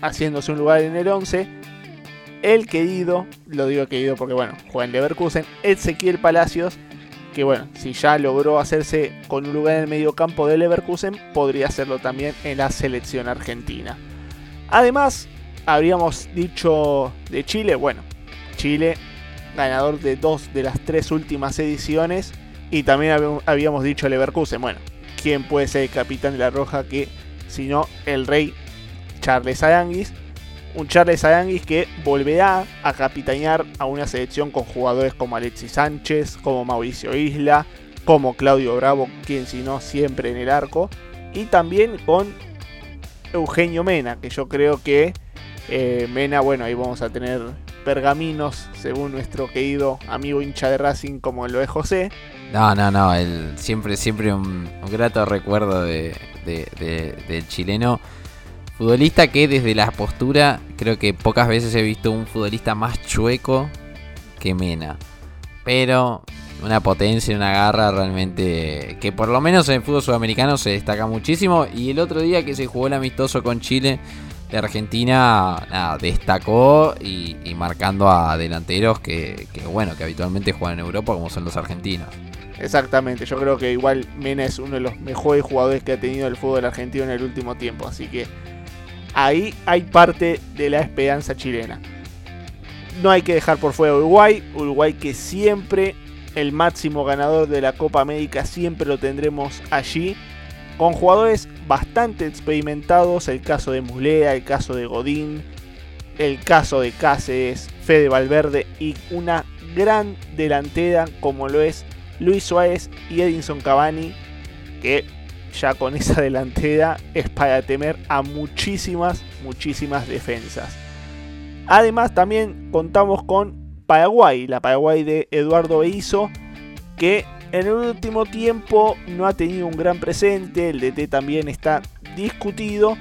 haciéndose 0.01 0.51
un 0.51 0.57
lugar 0.57 0.81
en 0.81 0.95
el 0.95 1.07
11. 1.07 1.47
El 2.41 2.67
querido, 2.67 3.27
lo 3.47 3.67
digo 3.67 3.85
querido 3.87 4.15
porque 4.15 4.33
bueno, 4.33 4.53
juega 4.71 4.85
en 4.85 4.91
Leverkusen, 4.93 5.45
Ezequiel 5.63 6.19
Palacios, 6.19 6.77
que 7.33 7.43
bueno, 7.43 7.67
si 7.73 7.93
ya 7.93 8.17
logró 8.17 8.59
hacerse 8.59 9.13
con 9.27 9.45
un 9.45 9.53
lugar 9.53 9.75
en 9.75 9.83
el 9.83 9.87
medio 9.87 10.13
campo 10.13 10.47
de 10.47 10.57
Leverkusen, 10.57 11.19
podría 11.33 11.67
hacerlo 11.67 11.99
también 11.99 12.33
en 12.43 12.57
la 12.57 12.71
selección 12.71 13.27
argentina. 13.27 13.97
Además, 14.69 15.27
habríamos 15.65 16.27
dicho 16.33 17.11
de 17.29 17.43
Chile, 17.43 17.75
bueno, 17.75 18.01
Chile 18.55 18.95
ganador 19.55 19.99
de 19.99 20.15
dos 20.15 20.53
de 20.53 20.63
las 20.63 20.79
tres 20.81 21.11
últimas 21.11 21.57
ediciones 21.59 22.33
y 22.71 22.83
también 22.83 23.41
habíamos 23.45 23.83
dicho 23.83 24.07
Leverkusen, 24.07 24.61
bueno, 24.61 24.79
¿quién 25.21 25.43
puede 25.43 25.67
ser 25.67 25.83
el 25.83 25.89
capitán 25.89 26.33
de 26.33 26.39
la 26.39 26.49
Roja 26.49 26.83
que 26.83 27.07
si 27.47 27.67
no 27.67 27.87
el 28.05 28.27
rey 28.27 28.53
Charles 29.21 29.63
Aranguis? 29.63 30.13
Un 30.75 30.87
Charles 30.87 31.23
Aranguis 31.23 31.65
que 31.65 31.87
volverá 32.03 32.63
a 32.83 32.93
capitanear 32.93 33.65
a 33.79 33.85
una 33.85 34.05
selección 34.07 34.51
con 34.51 34.63
jugadores 34.63 35.13
como 35.13 35.35
Alexis 35.35 35.71
Sánchez, 35.73 36.37
como 36.37 36.63
Mauricio 36.63 37.15
Isla, 37.15 37.65
como 38.05 38.35
Claudio 38.35 38.75
Bravo, 38.75 39.07
quien 39.25 39.45
si 39.47 39.57
no 39.57 39.81
siempre 39.81 40.29
en 40.31 40.37
el 40.37 40.49
arco, 40.49 40.89
y 41.33 41.45
también 41.45 41.97
con 42.05 42.33
Eugenio 43.33 43.83
Mena, 43.83 44.17
que 44.21 44.29
yo 44.29 44.47
creo 44.47 44.81
que 44.83 45.13
eh, 45.69 46.07
Mena, 46.11 46.39
bueno, 46.39 46.65
ahí 46.65 46.73
vamos 46.73 47.01
a 47.01 47.09
tener 47.09 47.41
pergaminos, 47.85 48.69
según 48.73 49.11
nuestro 49.11 49.47
querido 49.51 49.99
amigo 50.07 50.41
hincha 50.41 50.69
de 50.69 50.77
Racing 50.77 51.19
como 51.19 51.47
lo 51.47 51.61
es 51.61 51.69
José. 51.69 52.11
No, 52.53 52.73
no, 52.75 52.89
no, 52.91 53.13
el, 53.13 53.53
siempre, 53.57 53.97
siempre 53.97 54.33
un, 54.33 54.67
grato 54.91 55.25
recuerdo 55.25 55.83
de- 55.83 56.15
del 56.45 57.47
chileno. 57.47 57.99
Futbolista 58.79 59.27
que 59.27 59.49
desde 59.49 59.75
la 59.75 59.91
postura, 59.91 60.61
creo 60.77 60.97
que 60.97 61.13
pocas 61.13 61.49
veces 61.49 61.75
he 61.75 61.81
visto 61.81 62.11
un 62.11 62.25
futbolista 62.25 62.75
más 62.75 63.05
chueco 63.05 63.69
que 64.39 64.55
Mena. 64.55 64.97
Pero 65.65 66.23
una 66.63 66.79
potencia, 66.79 67.35
una 67.35 67.51
garra 67.51 67.91
realmente 67.91 68.97
que 69.01 69.11
por 69.11 69.27
lo 69.27 69.41
menos 69.41 69.67
en 69.67 69.75
el 69.75 69.81
fútbol 69.81 70.01
sudamericano 70.01 70.57
se 70.57 70.69
destaca 70.69 71.05
muchísimo. 71.07 71.67
Y 71.75 71.89
el 71.89 71.99
otro 71.99 72.21
día 72.21 72.45
que 72.45 72.55
se 72.55 72.67
jugó 72.67 72.87
el 72.87 72.93
amistoso 72.93 73.43
con 73.43 73.59
Chile 73.59 73.99
de 74.49 74.57
Argentina, 74.57 75.97
destacó 75.99 76.95
y, 77.01 77.35
y 77.43 77.55
marcando 77.55 78.09
a 78.09 78.37
delanteros 78.37 79.01
que, 79.01 79.45
bueno, 79.69 79.97
que 79.97 80.05
habitualmente 80.05 80.53
juegan 80.53 80.79
en 80.79 80.85
Europa 80.85 81.11
como 81.11 81.29
son 81.29 81.43
los 81.43 81.57
argentinos. 81.57 82.07
Exactamente, 82.57 83.25
yo 83.25 83.37
creo 83.37 83.57
que 83.57 83.73
igual 83.73 84.05
Mena 84.17 84.45
es 84.45 84.57
uno 84.57 84.75
de 84.75 84.79
los 84.79 84.97
mejores 84.99 85.43
jugadores 85.43 85.83
que 85.83 85.91
ha 85.93 85.99
tenido 85.99 86.27
el 86.27 86.37
fútbol 86.37 86.63
argentino 86.63 87.03
en 87.03 87.09
el 87.09 87.23
último 87.23 87.55
tiempo, 87.55 87.85
así 87.87 88.07
que 88.07 88.25
ahí 89.13 89.53
hay 89.65 89.81
parte 89.83 90.39
de 90.55 90.69
la 90.69 90.81
esperanza 90.81 91.35
chilena. 91.35 91.79
No 93.01 93.11
hay 93.11 93.21
que 93.21 93.33
dejar 93.33 93.57
por 93.57 93.73
fuera 93.73 93.95
Uruguay, 93.95 94.43
Uruguay 94.55 94.93
que 94.93 95.13
siempre 95.13 95.95
el 96.35 96.51
máximo 96.51 97.03
ganador 97.05 97.47
de 97.47 97.61
la 97.61 97.73
Copa 97.73 98.01
América 98.01 98.45
siempre 98.45 98.87
lo 98.87 98.97
tendremos 98.97 99.61
allí, 99.71 100.15
con 100.77 100.93
jugadores 100.93 101.47
bastante 101.67 102.25
experimentados, 102.25 103.27
el 103.27 103.41
caso 103.41 103.71
de 103.71 103.81
Muslera, 103.81 104.33
el 104.33 104.43
caso 104.43 104.75
de 104.75 104.85
Godín, 104.85 105.43
el 106.17 106.39
caso 106.39 106.81
de 106.81 106.91
Cáceres, 106.91 107.69
Fede 107.83 108.09
Valverde 108.09 108.67
y 108.79 108.95
una 109.11 109.45
gran 109.75 110.15
delantera 110.35 111.05
como 111.19 111.47
lo 111.47 111.61
es 111.61 111.85
Luis 112.19 112.43
Suárez 112.43 112.89
y 113.09 113.21
Edinson 113.21 113.61
Cavani, 113.61 114.13
que 114.81 115.05
ya 115.51 115.73
con 115.73 115.95
esa 115.95 116.21
delantera 116.21 116.97
es 117.13 117.29
para 117.29 117.61
temer 117.61 117.97
a 118.07 118.21
muchísimas, 118.21 119.23
muchísimas 119.43 120.07
defensas. 120.07 120.75
Además 121.67 122.13
también 122.13 122.69
contamos 122.71 123.23
con 123.23 123.83
Paraguay, 123.85 124.47
la 124.47 124.59
Paraguay 124.59 125.03
de 125.03 125.27
Eduardo 125.31 125.79
Beizzo, 125.79 126.29
que 126.97 127.25
en 127.51 127.67
el 127.67 127.73
último 127.73 128.25
tiempo 128.25 128.95
no 129.07 129.25
ha 129.25 129.33
tenido 129.33 129.65
un 129.65 129.75
gran 129.75 129.99
presente, 129.99 130.69
el 130.69 130.79
DT 130.79 131.07
también 131.09 131.47
está 131.47 131.81
discutido, 132.15 132.95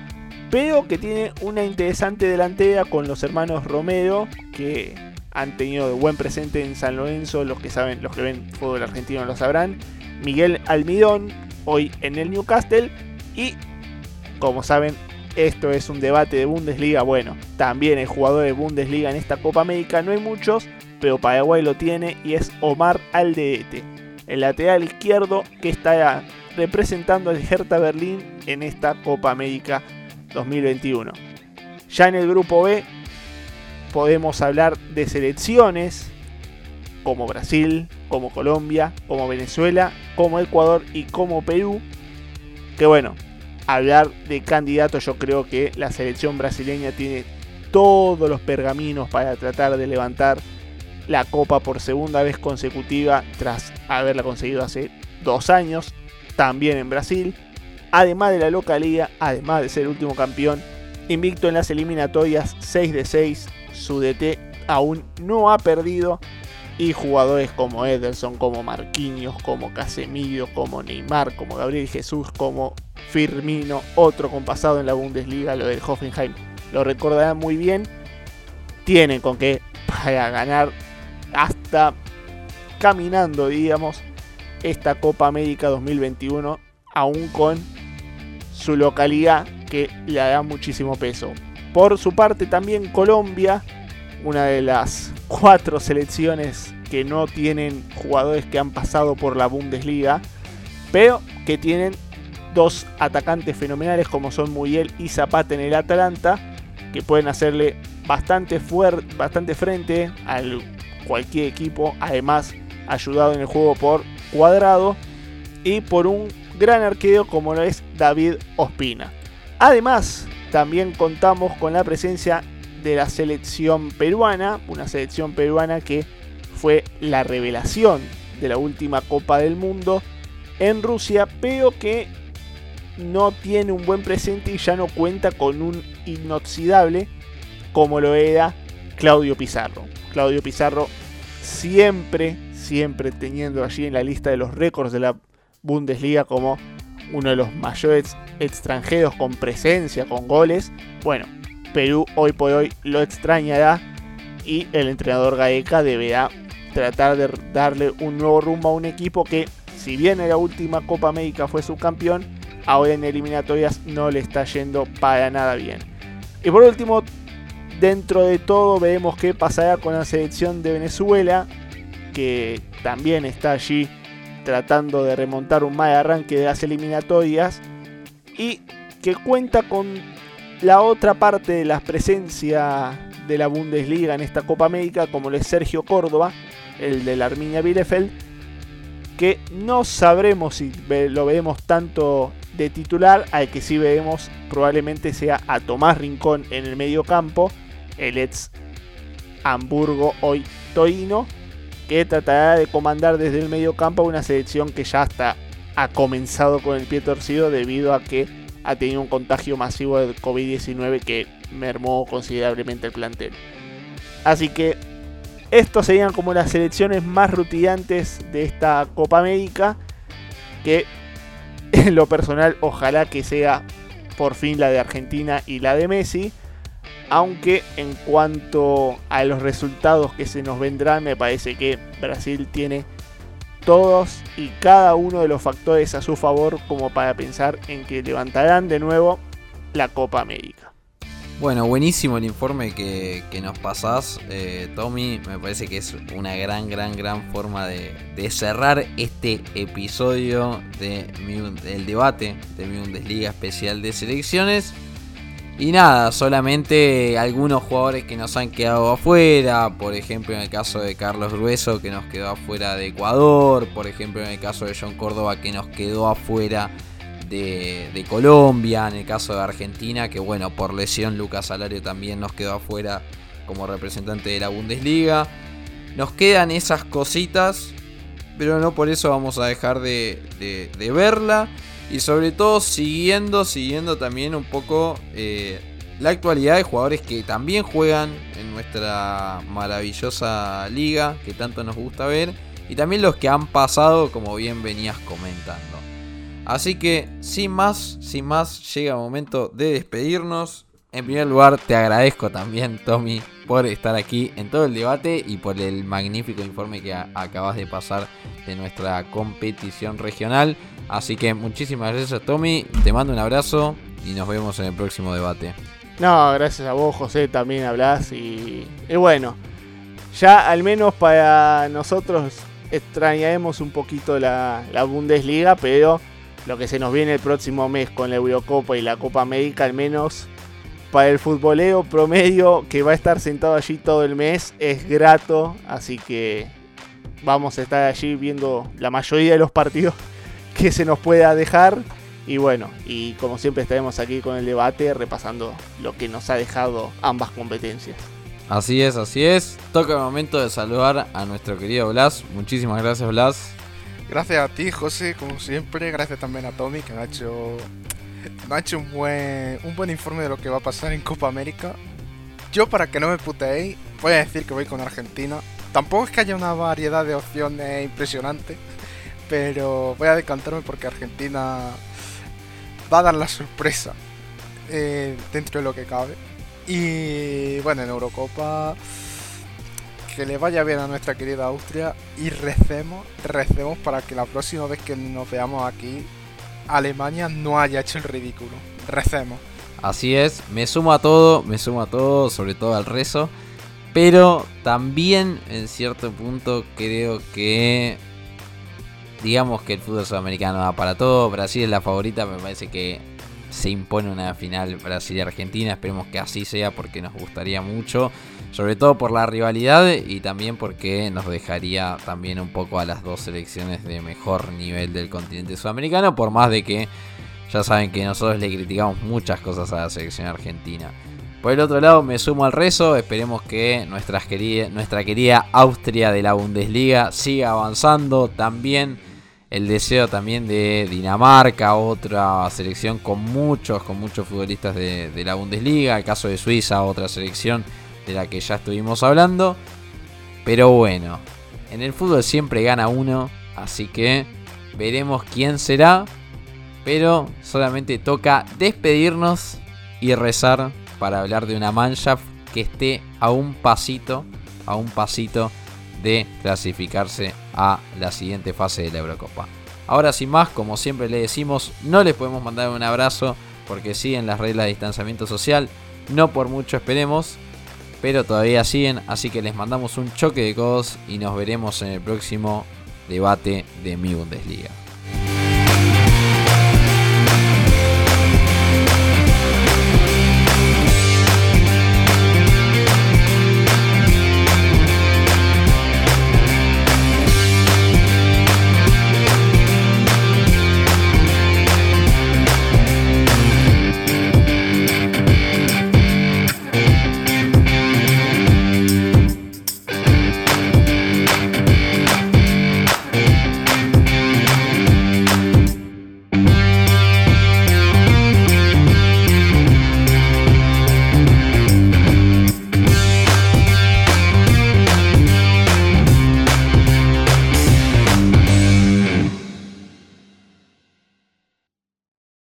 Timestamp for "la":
45.77-45.93, 51.07-51.25, 58.39-58.51, 74.87-74.93, 99.37-99.47, 121.73-121.85, 122.97-123.09, 127.01-127.23, 128.49-128.57, 143.93-144.03, 145.01-145.17, 160.29-160.37, 169.95-170.05, 180.63-180.83, 181.65-181.81, 183.39-183.47, 187.17-187.27, 224.59-224.69, 225.61-225.75, 239.75-239.89, 274.41-274.49, 286.01-286.11, 324.19-324.63, 324.73-324.85, 328.09-328.17, 328.81-328.97, 338.79-338.91, 373.15-373.29, 384.17-384.25, 401.71-401.81, 409.13-409.25, 419.83-419.91, 426.23-426.33, 435.25-435.35, 438.15-438.27, 458.01-458.11, 458.93-459.01